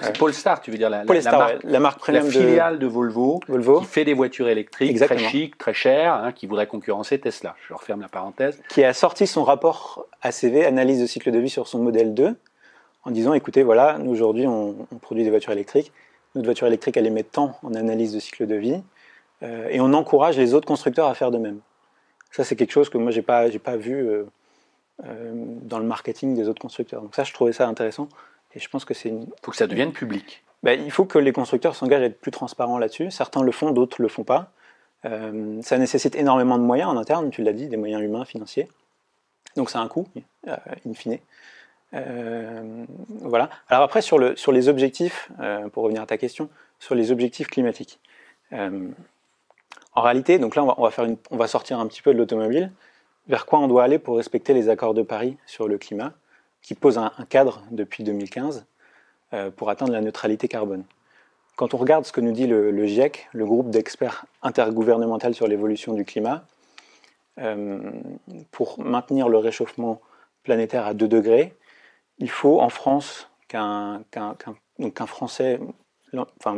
c'est 0.00 0.16
Polestar, 0.18 0.60
tu 0.60 0.70
veux 0.70 0.78
dire 0.78 0.90
la, 0.90 1.04
Polestar, 1.04 1.32
la, 1.32 1.38
marque, 1.38 1.64
la 1.64 1.80
marque 1.80 2.08
la 2.08 2.22
filiale 2.22 2.78
de, 2.78 2.86
Volvo, 2.86 3.40
Volvo, 3.48 3.80
qui 3.80 3.86
fait 3.86 4.04
des 4.04 4.14
voitures 4.14 4.48
électriques 4.48 4.98
très 4.98 5.18
chic, 5.18 5.58
très 5.58 5.74
chères, 5.74 6.14
hein, 6.14 6.32
qui 6.32 6.46
voudrait 6.46 6.66
concurrencer 6.66 7.18
Tesla. 7.18 7.54
Je 7.68 7.74
referme 7.74 8.00
la 8.00 8.08
parenthèse. 8.08 8.60
Qui 8.68 8.84
a 8.84 8.94
sorti 8.94 9.26
son 9.26 9.44
rapport 9.44 10.06
ACV, 10.22 10.64
analyse 10.64 11.00
de 11.00 11.06
cycle 11.06 11.30
de 11.30 11.38
vie 11.38 11.50
sur 11.50 11.68
son 11.68 11.80
modèle 11.80 12.14
2, 12.14 12.34
en 13.04 13.10
disant 13.10 13.34
écoutez, 13.34 13.62
voilà, 13.62 13.98
nous 13.98 14.10
aujourd'hui 14.10 14.46
on, 14.46 14.74
produit 15.02 15.24
des 15.24 15.30
voitures 15.30 15.52
électriques, 15.52 15.92
notre 16.34 16.46
voiture 16.46 16.66
électrique 16.66 16.96
elle 16.96 17.06
émet 17.06 17.22
tant 17.22 17.58
en 17.62 17.74
analyse 17.74 18.12
de 18.12 18.20
cycle 18.20 18.46
de 18.46 18.54
vie, 18.54 18.82
euh, 19.42 19.68
et 19.70 19.80
on 19.80 19.92
encourage 19.92 20.38
les 20.38 20.54
autres 20.54 20.66
constructeurs 20.66 21.08
à 21.08 21.14
faire 21.14 21.30
de 21.30 21.38
même. 21.38 21.60
Ça 22.30 22.44
c'est 22.44 22.56
quelque 22.56 22.72
chose 22.72 22.88
que 22.88 22.98
moi 22.98 23.10
j'ai 23.10 23.22
pas 23.22 23.50
j'ai 23.50 23.58
pas 23.58 23.76
vu 23.76 23.94
euh, 23.94 24.24
euh, 25.04 25.32
dans 25.34 25.78
le 25.78 25.84
marketing 25.84 26.34
des 26.34 26.48
autres 26.48 26.60
constructeurs. 26.60 27.02
Donc 27.02 27.14
ça 27.14 27.24
je 27.24 27.32
trouvais 27.32 27.52
ça 27.52 27.68
intéressant. 27.68 28.08
Et 28.54 28.60
je 28.60 28.68
pense 28.68 28.84
que 28.84 28.94
c'est 28.94 29.08
Il 29.08 29.26
faut 29.42 29.50
que 29.50 29.56
ça 29.56 29.66
devienne 29.66 29.92
public. 29.92 30.44
Ben, 30.62 30.80
il 30.82 30.90
faut 30.90 31.04
que 31.04 31.18
les 31.18 31.32
constructeurs 31.32 31.76
s'engagent 31.76 32.02
à 32.02 32.06
être 32.06 32.20
plus 32.20 32.30
transparents 32.30 32.78
là-dessus. 32.78 33.10
Certains 33.10 33.42
le 33.42 33.52
font, 33.52 33.70
d'autres 33.72 34.00
ne 34.00 34.04
le 34.04 34.08
font 34.08 34.24
pas. 34.24 34.50
Euh, 35.04 35.60
ça 35.62 35.76
nécessite 35.76 36.14
énormément 36.14 36.56
de 36.56 36.62
moyens 36.62 36.90
en 36.90 36.96
interne, 36.96 37.30
tu 37.30 37.42
l'as 37.42 37.52
dit, 37.52 37.68
des 37.68 37.76
moyens 37.76 38.02
humains, 38.02 38.24
financiers. 38.24 38.68
Donc 39.56 39.70
c'est 39.70 39.78
un 39.78 39.88
coût, 39.88 40.08
euh, 40.48 40.56
in 40.86 40.94
fine. 40.94 41.18
Euh, 41.92 42.84
voilà. 43.20 43.50
Alors 43.68 43.84
après, 43.84 44.00
sur, 44.00 44.18
le, 44.18 44.36
sur 44.36 44.52
les 44.52 44.68
objectifs, 44.68 45.30
pour 45.72 45.84
revenir 45.84 46.02
à 46.02 46.06
ta 46.06 46.16
question, 46.16 46.48
sur 46.78 46.94
les 46.94 47.12
objectifs 47.12 47.48
climatiques. 47.48 48.00
en 48.50 50.00
réalité, 50.00 50.38
donc 50.38 50.56
là, 50.56 50.64
on 50.64 50.66
va, 50.66 50.74
on 50.78 50.82
va, 50.82 50.90
faire 50.90 51.04
une, 51.04 51.18
on 51.30 51.36
va 51.36 51.46
sortir 51.46 51.78
un 51.78 51.86
petit 51.86 52.02
peu 52.02 52.12
de 52.14 52.18
l'automobile. 52.18 52.72
Vers 53.28 53.46
quoi 53.46 53.58
on 53.58 53.68
doit 53.68 53.84
aller 53.84 53.98
pour 53.98 54.16
respecter 54.16 54.54
les 54.54 54.68
accords 54.70 54.94
de 54.94 55.02
Paris 55.02 55.36
sur 55.46 55.68
le 55.68 55.78
climat? 55.78 56.14
Qui 56.64 56.74
pose 56.74 56.98
un, 56.98 57.12
cadre 57.28 57.62
depuis 57.70 58.02
2015 58.02 58.64
euh, 59.34 59.50
pour 59.50 59.70
atteindre 59.70 59.92
la 59.92 60.00
neutralité 60.00 60.48
carbone. 60.48 60.82
Quand 61.56 61.74
on 61.74 61.76
regarde 61.76 62.04
ce 62.04 62.10
que 62.10 62.20
nous 62.20 62.32
dit 62.32 62.48
le, 62.48 62.86
GIEC, 62.86 63.28
le 63.32 63.44
groupe 63.44 63.70
d'experts 63.70 64.24
intergouvernemental 64.42 65.34
sur 65.34 65.46
l'évolution 65.46 65.92
du 65.92 66.04
climat, 66.04 66.44
euh, 67.38 67.78
pour 68.50 68.80
maintenir 68.80 69.28
le 69.28 69.38
réchauffement 69.38 70.00
planétaire 70.42 70.86
à 70.86 70.94
2 70.94 71.06
degrés, 71.06 71.54
il 72.18 72.30
faut 72.30 72.60
en 72.60 72.70
France 72.70 73.28
qu'un 73.46 74.02
Français, 75.06 75.60
enfin 76.12 76.56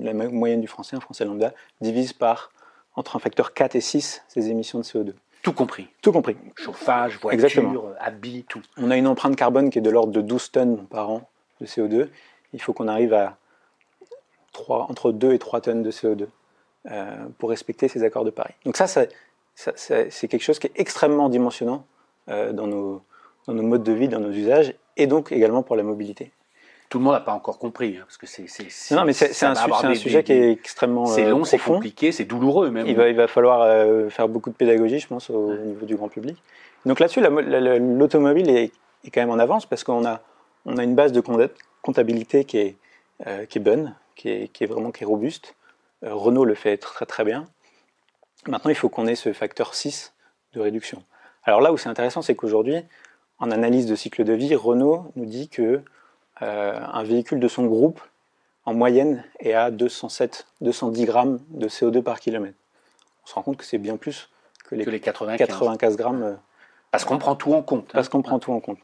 la, 0.00 0.12
moyenne 0.12 0.60
du 0.60 0.66
Français, 0.66 0.96
un 0.96 1.00
Français 1.00 1.24
lambda, 1.24 1.54
divise 1.80 2.12
par 2.12 2.50
entre 2.96 3.16
un 3.16 3.18
facteur 3.18 3.54
4 3.54 3.76
et 3.76 3.80
6 3.80 4.24
ses 4.28 4.50
émissions 4.50 4.78
de 4.78 4.84
CO2. 4.84 5.14
Tout 5.44 5.52
compris. 5.52 5.88
Tout 6.00 6.10
compris. 6.10 6.36
Chauffage, 6.56 7.18
voiture, 7.20 7.94
habits, 8.00 8.46
tout. 8.48 8.62
On 8.78 8.90
a 8.90 8.96
une 8.96 9.06
empreinte 9.06 9.36
carbone 9.36 9.68
qui 9.68 9.78
est 9.78 9.82
de 9.82 9.90
l'ordre 9.90 10.10
de 10.10 10.22
12 10.22 10.50
tonnes 10.50 10.86
par 10.86 11.10
an 11.10 11.28
de 11.60 11.66
CO2. 11.66 12.08
Il 12.54 12.62
faut 12.62 12.72
qu'on 12.72 12.88
arrive 12.88 13.12
à 13.12 13.36
3, 14.52 14.86
entre 14.88 15.12
2 15.12 15.34
et 15.34 15.38
3 15.38 15.60
tonnes 15.60 15.82
de 15.82 15.90
CO2 15.90 16.28
euh, 16.90 17.26
pour 17.38 17.50
respecter 17.50 17.88
ces 17.88 18.02
accords 18.04 18.24
de 18.24 18.30
Paris. 18.30 18.54
Donc 18.64 18.78
ça, 18.78 18.86
c'est 18.86 20.28
quelque 20.28 20.42
chose 20.42 20.58
qui 20.58 20.68
est 20.68 20.72
extrêmement 20.76 21.28
dimensionnant 21.28 21.84
euh, 22.30 22.54
dans, 22.54 22.66
nos, 22.66 23.02
dans 23.46 23.52
nos 23.52 23.62
modes 23.62 23.82
de 23.82 23.92
vie, 23.92 24.08
dans 24.08 24.20
nos 24.20 24.32
usages, 24.32 24.74
et 24.96 25.06
donc 25.06 25.30
également 25.30 25.62
pour 25.62 25.76
la 25.76 25.82
mobilité 25.82 26.32
tout 26.88 26.98
le 26.98 27.04
monde 27.04 27.14
n'a 27.14 27.20
pas 27.20 27.32
encore 27.32 27.58
compris, 27.58 27.96
hein, 27.96 28.04
parce 28.06 28.16
que 28.16 28.26
c'est. 28.26 28.46
Non, 28.94 29.04
mais 29.04 29.12
c'est 29.12 29.44
un, 29.44 29.94
sujet 29.94 30.22
qui 30.22 30.32
est 30.32 30.52
extrêmement. 30.52 31.06
C'est 31.06 31.24
long, 31.24 31.44
c'est 31.44 31.58
compliqué, 31.58 32.12
c'est 32.12 32.24
douloureux 32.24 32.70
même. 32.70 32.86
Il 32.86 32.96
va, 32.96 33.08
il 33.08 33.16
va 33.16 33.26
falloir 33.26 33.62
euh, 33.62 34.08
faire 34.10 34.28
beaucoup 34.28 34.50
de 34.50 34.54
pédagogie, 34.54 35.00
je 35.00 35.06
pense, 35.06 35.30
au, 35.30 35.54
niveau 35.54 35.86
du 35.86 35.96
grand 35.96 36.08
public. 36.08 36.36
Donc 36.86 37.00
là-dessus, 37.00 37.20
l'automobile 37.20 38.50
est, 38.50 38.72
est, 39.04 39.10
quand 39.10 39.22
même 39.22 39.30
en 39.30 39.38
avance 39.38 39.66
parce 39.66 39.84
qu'on 39.84 40.04
a, 40.04 40.20
on 40.66 40.76
a 40.76 40.84
une 40.84 40.94
base 40.94 41.12
de 41.12 41.22
comptabilité 41.82 42.44
qui 42.44 42.58
est, 42.58 42.76
euh, 43.26 43.46
qui 43.46 43.58
est 43.58 43.60
bonne, 43.62 43.94
qui 44.14 44.28
est, 44.28 44.48
qui 44.48 44.64
est, 44.64 44.66
vraiment 44.66 44.90
qui 44.90 45.02
est 45.02 45.06
robuste. 45.06 45.54
Euh, 46.04 46.14
Renault 46.14 46.44
le 46.44 46.54
fait 46.54 46.76
très 46.76 47.06
très 47.06 47.24
bien. 47.24 47.46
Maintenant, 48.46 48.70
il 48.70 48.76
faut 48.76 48.90
qu'on 48.90 49.06
ait 49.06 49.14
ce 49.14 49.32
facteur 49.32 49.74
6 49.74 50.12
de 50.52 50.60
réduction. 50.60 51.02
Alors 51.44 51.60
là 51.60 51.72
où 51.72 51.78
c'est 51.78 51.88
intéressant, 51.88 52.22
c'est 52.22 52.34
qu'aujourd'hui, 52.34 52.76
en 53.38 53.50
analyse 53.50 53.86
de 53.86 53.94
cycle 53.94 54.24
de 54.24 54.32
vie, 54.32 54.54
Renault 54.54 55.12
nous 55.16 55.26
dit 55.26 55.48
que 55.48 55.62
euh, 55.62 55.82
un 56.40 57.02
véhicule 57.04 57.40
de 57.40 57.48
son 57.48 57.66
groupe, 57.66 58.00
en 58.66 58.74
moyenne, 58.74 59.24
est 59.40 59.52
à 59.52 59.70
207, 59.70 60.46
210 60.60 61.04
grammes 61.04 61.40
de 61.50 61.68
CO2 61.68 62.02
par 62.02 62.20
kilomètre. 62.20 62.56
On 63.24 63.26
se 63.26 63.34
rend 63.34 63.42
compte 63.42 63.56
que 63.56 63.64
c'est 63.64 63.78
bien 63.78 63.96
plus 63.96 64.30
que 64.64 64.74
les, 64.74 65.00
95. 65.00 65.96
grammes. 65.96 66.22
Euh, 66.22 66.34
parce 66.90 67.04
qu'on 67.04 67.18
prend 67.18 67.36
tout 67.36 67.52
en 67.52 67.62
compte. 67.62 67.90
Parce 67.92 68.08
qu'on 68.08 68.22
prend 68.22 68.38
tout 68.38 68.52
en 68.52 68.60
compte. 68.60 68.78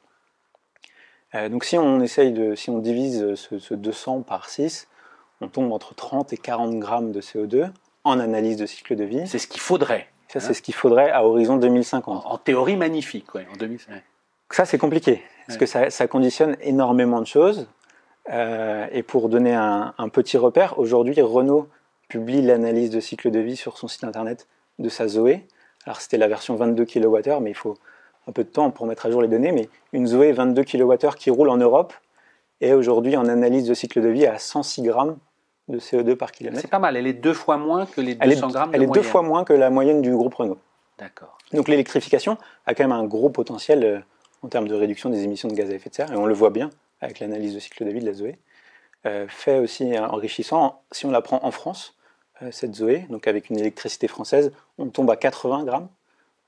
Euh, 1.35 1.49
donc 1.49 1.65
si 1.65 1.79
on 1.79 2.01
essaye 2.01 2.33
de, 2.33 2.55
si 2.55 2.71
on 2.71 2.79
divise 2.79 3.35
ce, 3.35 3.75
200 3.75 4.23
par 4.23 4.49
6, 4.49 4.89
on 5.41 5.49
tombe 5.49 5.73
entre 5.73 5.95
30 5.95 6.33
et 6.33 6.37
40 6.37 6.79
grammes 6.79 7.13
de 7.13 7.21
CO2 7.21 7.71
en 8.05 8.19
analyse 8.19 8.57
de 8.57 8.67
cycle 8.67 8.97
de 8.97 9.05
vie. 9.05 9.27
C'est 9.27 9.39
ce 9.39 9.47
qu'il 9.47 9.61
faudrait. 9.61 10.09
Ça, 10.29 10.41
c'est 10.41 10.51
hein. 10.51 10.55
ce 10.55 10.63
qu'il 10.63 10.75
faudrait 10.75 11.11
à 11.11 11.25
horizon 11.25 11.57
2050. 11.57 12.25
En, 12.25 12.39
théorie 12.39 12.77
magnifique, 12.77 13.35
ouais, 13.35 13.47
en 13.53 13.57
2050. 13.57 14.03
Ça, 14.51 14.65
c'est 14.65 14.79
compliqué, 14.79 15.23
parce 15.47 15.59
que 15.59 15.67
ça, 15.67 16.07
conditionne 16.09 16.57
énormément 16.61 17.21
de 17.21 17.27
choses. 17.27 17.67
Euh, 18.31 18.87
et 18.93 19.03
pour 19.03 19.29
donner 19.29 19.55
un, 19.55 20.09
petit 20.13 20.37
repère, 20.37 20.79
aujourd'hui, 20.79 21.21
Renault 21.21 21.69
publie 22.09 22.43
l'analyse 22.43 22.91
de 22.91 23.01
cycle 23.01 23.31
de 23.31 23.41
vie 23.41 23.57
sur 23.57 23.79
son 23.79 23.89
site 23.89 24.05
internet 24.05 24.47
de 24.79 24.89
sa 24.89 25.09
Zoé, 25.09 25.47
Alors 25.85 26.01
c'était 26.01 26.17
la 26.17 26.29
version 26.29 26.57
22 26.57 26.85
kWh, 26.85 27.41
mais 27.41 27.51
il 27.51 27.57
faut 27.57 27.77
un 28.27 28.33
peu 28.33 28.45
de 28.45 28.49
temps 28.49 28.71
pour 28.71 28.87
mettre 28.87 29.07
à 29.07 29.11
jour 29.11 29.23
les 29.23 29.29
données. 29.29 29.53
Mais 29.53 29.69
une 29.93 30.07
Zoé 30.07 30.33
22 30.33 30.65
kWh 30.65 31.15
qui 31.17 31.31
roule 31.31 31.51
en 31.51 31.57
Europe 31.57 31.93
est 32.61 32.73
aujourd'hui 32.73 33.17
en 33.17 33.27
analyse 33.27 33.67
de 33.67 33.75
cycle 33.75 34.01
de 34.01 34.09
vie 34.09 34.27
à 34.27 34.39
106 34.39 34.83
grammes 34.83 35.17
de 35.69 35.79
CO2 35.79 36.17
par 36.17 36.33
kilomètre. 36.33 36.63
C'est 36.63 36.71
pas 36.71 36.79
mal, 36.79 36.97
elle 36.97 37.07
est 37.07 37.13
deux 37.13 37.33
fois 37.33 37.57
moins 37.57 37.87
que 37.87 38.01
les 38.01 38.15
200 38.15 38.25
Elle 38.25 38.33
est, 38.33 38.53
grammes 38.53 38.71
de 38.71 38.77
elle 38.77 38.83
est 38.83 38.87
deux 38.87 39.03
fois 39.03 39.23
moins 39.23 39.45
que 39.45 39.53
la 39.53 39.71
moyenne 39.71 40.03
du 40.03 40.13
groupe 40.13 40.35
Renault. 40.35 40.59
D'accord. 40.99 41.39
Donc 41.53 41.69
l'électrification 41.69 42.37
a 42.67 42.75
quand 42.75 42.85
même 42.85 42.93
un 42.93 43.05
gros 43.05 43.31
potentiel 43.31 43.85
euh, 43.85 43.99
en 44.43 44.49
termes 44.49 44.69
de 44.69 44.75
réduction 44.75 45.11
des 45.11 45.25
émissions 45.25 45.49
de 45.49 45.55
gaz 45.55 45.71
à 45.71 45.75
effet 45.75 45.91
de 45.91 45.95
serre, 45.95 46.13
et 46.13 46.17
on 46.17 46.27
le 46.27 46.35
voit 46.35 46.51
bien 46.51 46.71
avec 47.01 47.21
l'analyse 47.21 47.55
de 47.55 47.61
cycle 47.61 47.85
de 47.85 47.91
vie 47.91 48.01
de 48.01 48.07
la 48.07 48.15
Zoé. 48.15 48.39
Euh, 49.07 49.27
fait 49.29 49.59
aussi 49.59 49.99
enrichissant, 49.99 50.83
si 50.93 51.07
on 51.07 51.11
la 51.11 51.23
prend 51.23 51.41
en 51.43 51.51
France, 51.51 51.95
euh, 52.43 52.51
cette 52.51 52.75
Zoé, 52.75 53.07
donc 53.09 53.27
avec 53.27 53.49
une 53.49 53.59
électricité 53.59 54.09
française, 54.09 54.53
on 54.77 54.89
tombe 54.89 55.11
à 55.11 55.17
80 55.17 55.65
grammes, 55.65 55.89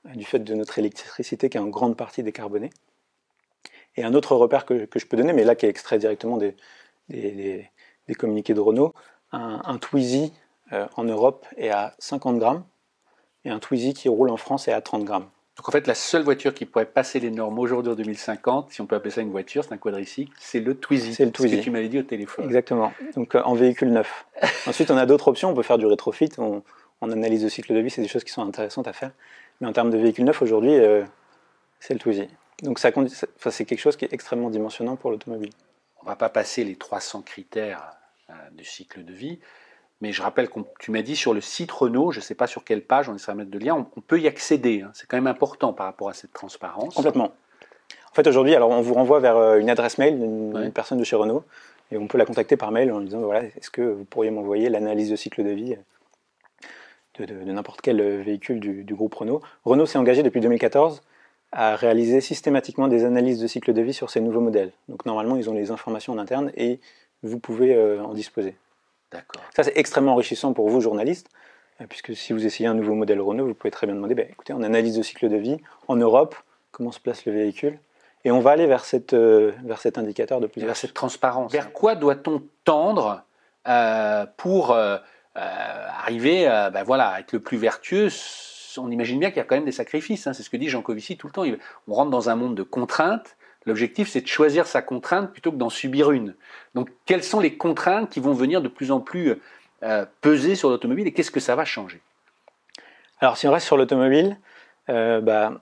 euh, 0.05 0.09
du 0.11 0.23
fait 0.23 0.39
de 0.39 0.53
notre 0.53 0.77
électricité 0.77 1.49
qui 1.49 1.57
est 1.57 1.61
en 1.61 1.67
grande 1.67 1.97
partie 1.97 2.21
décarbonée. 2.21 2.69
Et 3.95 4.03
un 4.03 4.13
autre 4.13 4.35
repère 4.35 4.65
que, 4.65 4.87
je 4.93 5.05
peux 5.05 5.17
donner, 5.17 5.33
mais 5.33 5.43
là 5.43 5.55
qui 5.55 5.65
est 5.65 5.69
extrait 5.69 5.97
directement 5.97 6.37
des, 6.37 6.55
des, 7.09 7.69
communiqués 8.17 8.53
de 8.53 8.59
Renault, 8.59 8.93
un, 9.31 9.61
un 9.65 9.77
Twizy 9.77 10.33
en 10.71 11.03
Europe 11.03 11.45
est 11.57 11.69
à 11.69 11.93
50 11.99 12.39
grammes, 12.39 12.63
et 13.45 13.51
un 13.51 13.59
Twizy 13.59 13.93
qui 13.93 14.09
roule 14.09 14.31
en 14.31 14.37
France 14.37 14.67
est 14.67 14.73
à 14.73 14.81
30 14.81 15.03
grammes. 15.03 15.29
Donc 15.57 15.69
en 15.69 15.71
fait, 15.71 15.85
la 15.85 15.93
seule 15.93 16.23
voiture 16.23 16.53
qui 16.53 16.65
pourrait 16.65 16.85
passer 16.85 17.19
les 17.19 17.29
normes 17.29 17.59
aujourd'hui 17.59 17.91
en 17.91 17.95
2050, 17.95 18.71
si 18.71 18.81
on 18.81 18.87
peut 18.87 18.95
appeler 18.95 19.11
ça 19.11 19.21
une 19.21 19.29
voiture, 19.29 19.63
c'est 19.63 19.73
un 19.73 19.77
quadricycle, 19.77 20.31
c'est 20.39 20.59
le 20.59 20.75
Twizy. 20.75 21.13
C'est 21.13 21.25
le 21.25 21.29
Ce 21.29 21.33
Twizy. 21.33 21.59
que 21.59 21.63
tu 21.63 21.71
m'avais 21.71 21.89
dit 21.89 21.99
au 21.99 22.03
téléphone. 22.03 22.45
Exactement. 22.45 22.91
Donc 23.15 23.35
euh, 23.35 23.41
en 23.43 23.53
véhicule 23.53 23.91
neuf. 23.91 24.25
Ensuite, 24.67 24.89
on 24.89 24.97
a 24.97 25.05
d'autres 25.05 25.27
options. 25.27 25.49
On 25.49 25.53
peut 25.53 25.61
faire 25.63 25.77
du 25.77 25.85
rétrofit. 25.85 26.29
On, 26.37 26.63
analyse 27.01 27.43
de 27.43 27.49
cycle 27.49 27.73
de 27.73 27.79
vie, 27.79 27.89
c'est 27.89 28.01
des 28.01 28.07
choses 28.07 28.23
qui 28.23 28.31
sont 28.31 28.47
intéressantes 28.47 28.87
à 28.87 28.93
faire. 28.93 29.11
Mais 29.59 29.67
en 29.67 29.73
termes 29.73 29.89
de 29.89 29.97
véhicule 29.97 30.23
neuf, 30.23 30.41
aujourd'hui, 30.41 30.73
euh, 30.73 31.03
c'est 31.81 31.93
le 31.93 31.99
Twizy. 31.99 32.29
Donc 32.61 32.79
ça, 32.79 32.91
c'est 33.51 33.65
quelque 33.65 33.79
chose 33.79 33.97
qui 33.97 34.05
est 34.05 34.13
extrêmement 34.13 34.49
dimensionnant 34.49 34.95
pour 34.95 35.11
l'automobile. 35.11 35.49
On 36.01 36.05
va 36.05 36.15
pas 36.15 36.29
passer 36.29 36.63
les 36.63 36.77
300 36.77 37.23
critères 37.23 37.91
euh, 38.29 38.33
du 38.53 38.63
cycle 38.63 39.03
de 39.03 39.11
vie, 39.11 39.39
mais 40.03 40.11
je 40.11 40.21
rappelle 40.21 40.49
que 40.49 40.59
tu 40.79 40.91
m'as 40.91 41.01
dit 41.01 41.15
sur 41.15 41.33
le 41.33 41.39
site 41.41 41.71
Renault, 41.71 42.11
je 42.11 42.19
ne 42.19 42.23
sais 42.23 42.35
pas 42.35 42.45
sur 42.45 42.63
quelle 42.63 42.81
page, 42.83 43.07
on 43.09 43.15
essaiera 43.15 43.31
de 43.33 43.37
mettre 43.39 43.51
de 43.51 43.57
lien, 43.57 43.73
on, 43.75 43.87
on 43.97 44.01
peut 44.01 44.19
y 44.19 44.27
accéder. 44.27 44.81
hein. 44.81 44.91
C'est 44.93 45.07
quand 45.07 45.17
même 45.17 45.27
important 45.27 45.71
par 45.73 45.85
rapport 45.85 46.09
à 46.09 46.13
cette 46.13 46.33
transparence. 46.33 46.93
Complètement. 46.93 47.31
En 48.11 48.13
fait, 48.13 48.27
aujourd'hui, 48.27 48.53
alors 48.53 48.69
on 48.69 48.81
vous 48.81 48.93
renvoie 48.93 49.19
vers 49.19 49.37
euh, 49.37 49.57
une 49.59 49.69
adresse 49.69 49.97
mail 49.97 50.19
d'une 50.19 50.55
Ouais. 50.55 50.69
personne 50.69 50.99
de 50.99 51.03
chez 51.03 51.15
Renault 51.15 51.43
et 51.91 51.97
on 51.97 52.07
peut 52.07 52.17
la 52.17 52.25
contacter 52.25 52.57
par 52.57 52.71
mail 52.71 52.91
en 52.91 52.99
lui 52.99 53.05
disant 53.05 53.21
voilà, 53.21 53.43
est-ce 53.45 53.69
que 53.71 53.81
vous 53.81 54.03
pourriez 54.05 54.29
m'envoyer 54.29 54.69
l'analyse 54.69 55.09
de 55.09 55.15
cycle 55.15 55.43
de 55.43 55.49
vie 55.51 55.75
de, 57.17 57.25
de- 57.25 57.43
de 57.45 57.51
n'importe 57.51 57.81
quel 57.81 57.99
euh, 58.01 58.21
véhicule 58.21 58.59
du, 58.59 58.83
du 58.83 58.95
groupe 58.95 59.13
Renault. 59.15 59.41
Renault 59.65 59.85
s'est 59.85 59.97
engagé 59.97 60.21
depuis 60.23 60.41
2014 60.41 61.01
à 61.51 61.75
réaliser 61.75 62.19
systématiquement 62.21 62.87
des 62.87 63.05
analyses 63.05 63.39
de 63.39 63.47
cycle 63.47 63.73
de 63.73 63.81
vie 63.81 63.93
sur 63.93 64.09
ces 64.09 64.19
nouveaux 64.19 64.41
modèles. 64.41 64.71
Donc 64.89 65.05
normalement, 65.05 65.35
ils 65.35 65.49
ont 65.49 65.53
les 65.53 65.71
informations 65.71 66.13
en 66.13 66.17
interne 66.17 66.51
et 66.57 66.79
vous 67.21 67.39
pouvez 67.39 67.73
euh, 67.75 68.01
en 68.03 68.13
disposer. 68.13 68.55
D'accord. 69.13 69.43
Ça, 69.55 69.63
c'est 69.63 69.77
extrêmement 69.77 70.13
enrichissant 70.13 70.53
pour 70.53 70.69
vous, 70.69 70.81
journalistes, 70.81 71.29
euh, 71.81 71.85
puisque 71.87 72.15
si 72.15 72.33
vous 72.33 72.45
essayez 72.45 72.67
un 72.67 72.73
nouveau 72.73 72.95
modèle 72.95 73.21
Renault, 73.21 73.45
vous 73.47 73.53
pouvez 73.53 73.71
très 73.71 73.87
bien 73.87 73.95
demander, 73.95 74.15
bah, 74.15 74.23
écoutez, 74.23 74.53
en 74.53 74.63
analyse 74.63 74.97
de 74.97 75.03
cycle 75.03 75.29
de 75.29 75.37
vie, 75.37 75.57
en 75.87 75.95
Europe, 75.95 76.35
comment 76.71 76.91
se 76.91 76.99
place 76.99 77.25
le 77.25 77.31
véhicule 77.31 77.79
Et 78.25 78.31
on 78.31 78.39
va 78.39 78.51
aller 78.51 78.65
vers, 78.65 78.83
cette, 78.85 79.13
euh, 79.13 79.51
vers 79.63 79.79
cet 79.79 79.97
indicateur 79.97 80.39
de 80.41 80.47
plus 80.47 80.61
en 80.61 80.65
vers 80.65 80.73
plus. 80.73 80.81
cette 80.81 80.93
transparence. 80.93 81.51
Vers 81.51 81.71
quoi 81.71 81.95
doit-on 81.95 82.41
tendre 82.65 83.23
euh, 83.67 84.25
pour 84.37 84.71
euh, 84.71 84.97
arriver 85.35 86.45
ben 86.73 86.83
voilà, 86.83 87.09
à 87.09 87.19
être 87.19 87.31
le 87.33 87.39
plus 87.39 87.57
vertueux? 87.57 88.09
On 88.77 88.89
imagine 88.89 89.19
bien 89.19 89.29
qu'il 89.29 89.37
y 89.37 89.41
a 89.41 89.43
quand 89.43 89.55
même 89.55 89.65
des 89.65 89.71
sacrifices. 89.71 90.25
hein. 90.25 90.33
C'est 90.33 90.41
ce 90.41 90.49
que 90.49 90.57
dit 90.57 90.67
Jean 90.67 90.81
Covici 90.81 91.15
tout 91.15 91.27
le 91.27 91.33
temps. 91.33 91.43
On 91.87 91.93
rentre 91.93 92.09
dans 92.09 92.29
un 92.29 92.35
monde 92.35 92.55
de 92.55 92.63
contraintes. 92.63 93.37
L'objectif, 93.65 94.09
c'est 94.09 94.21
de 94.21 94.27
choisir 94.27 94.67
sa 94.67 94.81
contrainte 94.81 95.31
plutôt 95.31 95.51
que 95.51 95.55
d'en 95.57 95.69
subir 95.69 96.11
une. 96.11 96.35
Donc, 96.75 96.89
quelles 97.05 97.23
sont 97.23 97.39
les 97.39 97.55
contraintes 97.55 98.09
qui 98.09 98.19
vont 98.19 98.33
venir 98.33 98.61
de 98.61 98.67
plus 98.67 98.91
en 98.91 98.99
plus 98.99 99.35
euh, 99.83 100.05
peser 100.21 100.55
sur 100.55 100.69
l'automobile 100.69 101.07
et 101.07 101.13
qu'est-ce 101.13 101.31
que 101.31 101.39
ça 101.39 101.55
va 101.55 101.63
changer? 101.65 102.01
Alors, 103.19 103.37
si 103.37 103.47
on 103.47 103.51
reste 103.51 103.65
sur 103.65 103.77
l'automobile, 103.77 104.37
euh, 104.89 105.21
bah, 105.21 105.61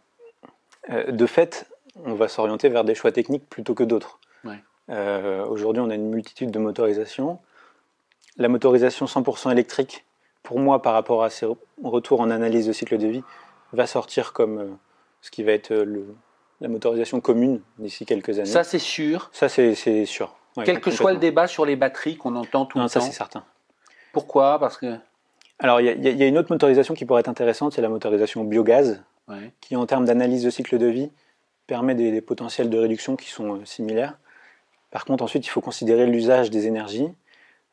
euh, 0.89 1.12
de 1.12 1.26
fait, 1.28 1.67
on 2.06 2.15
va 2.15 2.28
s'orienter 2.28 2.69
vers 2.69 2.84
des 2.84 2.95
choix 2.95 3.12
techniques 3.12 3.47
plutôt 3.49 3.76
que 3.76 3.84
d'autres. 3.84 4.19
Ouais. 4.43 4.58
Aujourd'hui, 5.47 5.82
on 5.82 5.89
a 5.89 5.95
une 5.95 6.10
multitude 6.10 6.52
de 6.52 6.60
motorisations. 6.60 7.39
La 8.38 8.47
motorisation 8.49 9.06
100% 9.06 9.52
électrique, 9.52 10.06
pour 10.43 10.60
moi, 10.60 10.82
par 10.82 10.93
rapport 10.93 11.23
à 11.23 11.30
ces 11.30 11.45
re- 11.45 11.58
retours 11.84 12.19
en 12.21 12.30
analyse 12.32 12.65
de 12.67 12.73
cycle 12.73 12.97
de 12.97 13.08
vie, 13.08 13.23
va 13.73 13.86
sortir 13.88 14.34
comme 14.34 14.78
ce 15.21 15.30
qui 15.32 15.43
va 15.43 15.52
être 15.52 15.71
le- 15.73 16.15
la 16.62 16.67
motorisation 16.69 17.19
commune 17.21 17.62
d'ici 17.80 18.06
quelques 18.06 18.38
années. 18.39 18.45
Ça, 18.50 18.63
c'est 18.63 18.80
sûr. 18.80 19.30
Ça, 19.34 19.50
c'est 19.50 20.06
sûr. 20.06 20.36
Ouais, 20.56 20.63
Quel 20.65 20.80
que 20.80 20.91
soit 20.91 21.12
le 21.13 21.17
débat 21.19 21.47
sur 21.47 21.65
les 21.65 21.76
batteries 21.76 22.17
qu'on 22.17 22.36
entend 22.36 22.65
tout 22.65 22.78
Non, 22.78 22.86
le 22.86 22.89
ça, 22.89 23.00
temps. 23.00 23.06
c'est 23.06 23.12
certain. 23.12 23.43
Pourquoi? 24.13 24.60
Parce 24.60 24.78
que. 24.78 24.95
Alors, 25.60 25.80
il 25.82 25.86
y, 25.86 25.89
a- 25.89 25.93
il 25.93 26.17
y 26.17 26.24
a 26.24 26.28
une 26.28 26.38
autre 26.38 26.52
motorisation 26.52 26.93
qui 26.93 27.06
pourrait 27.06 27.19
être 27.21 27.30
intéressante, 27.30 27.74
c'est 27.74 27.82
la 27.82 27.89
motorisation 27.89 28.43
biogaz. 28.43 29.04
Ouais. 29.28 29.54
qui 29.62 29.76
en 29.78 29.86
termes 29.86 30.04
d'analyse 30.06 30.43
de 30.43 30.50
cycle 30.50 30.78
de 30.78 30.88
vie 30.88 31.10
permet 31.67 31.95
des, 31.95 32.12
des 32.12 32.21
potentiels 32.21 32.69
de 32.69 32.78
réduction 32.78 33.15
qui 33.15 33.30
sont 33.30 33.56
euh, 33.62 33.65
similaires. 33.65 34.17
Par 34.89 35.06
contre, 35.06 35.24
ensuite, 35.24 35.45
il 35.45 35.50
faut 35.50 35.62
considérer 35.62 36.06
l'usage 36.06 36.50
des 36.50 36.67
énergies. 36.67 37.08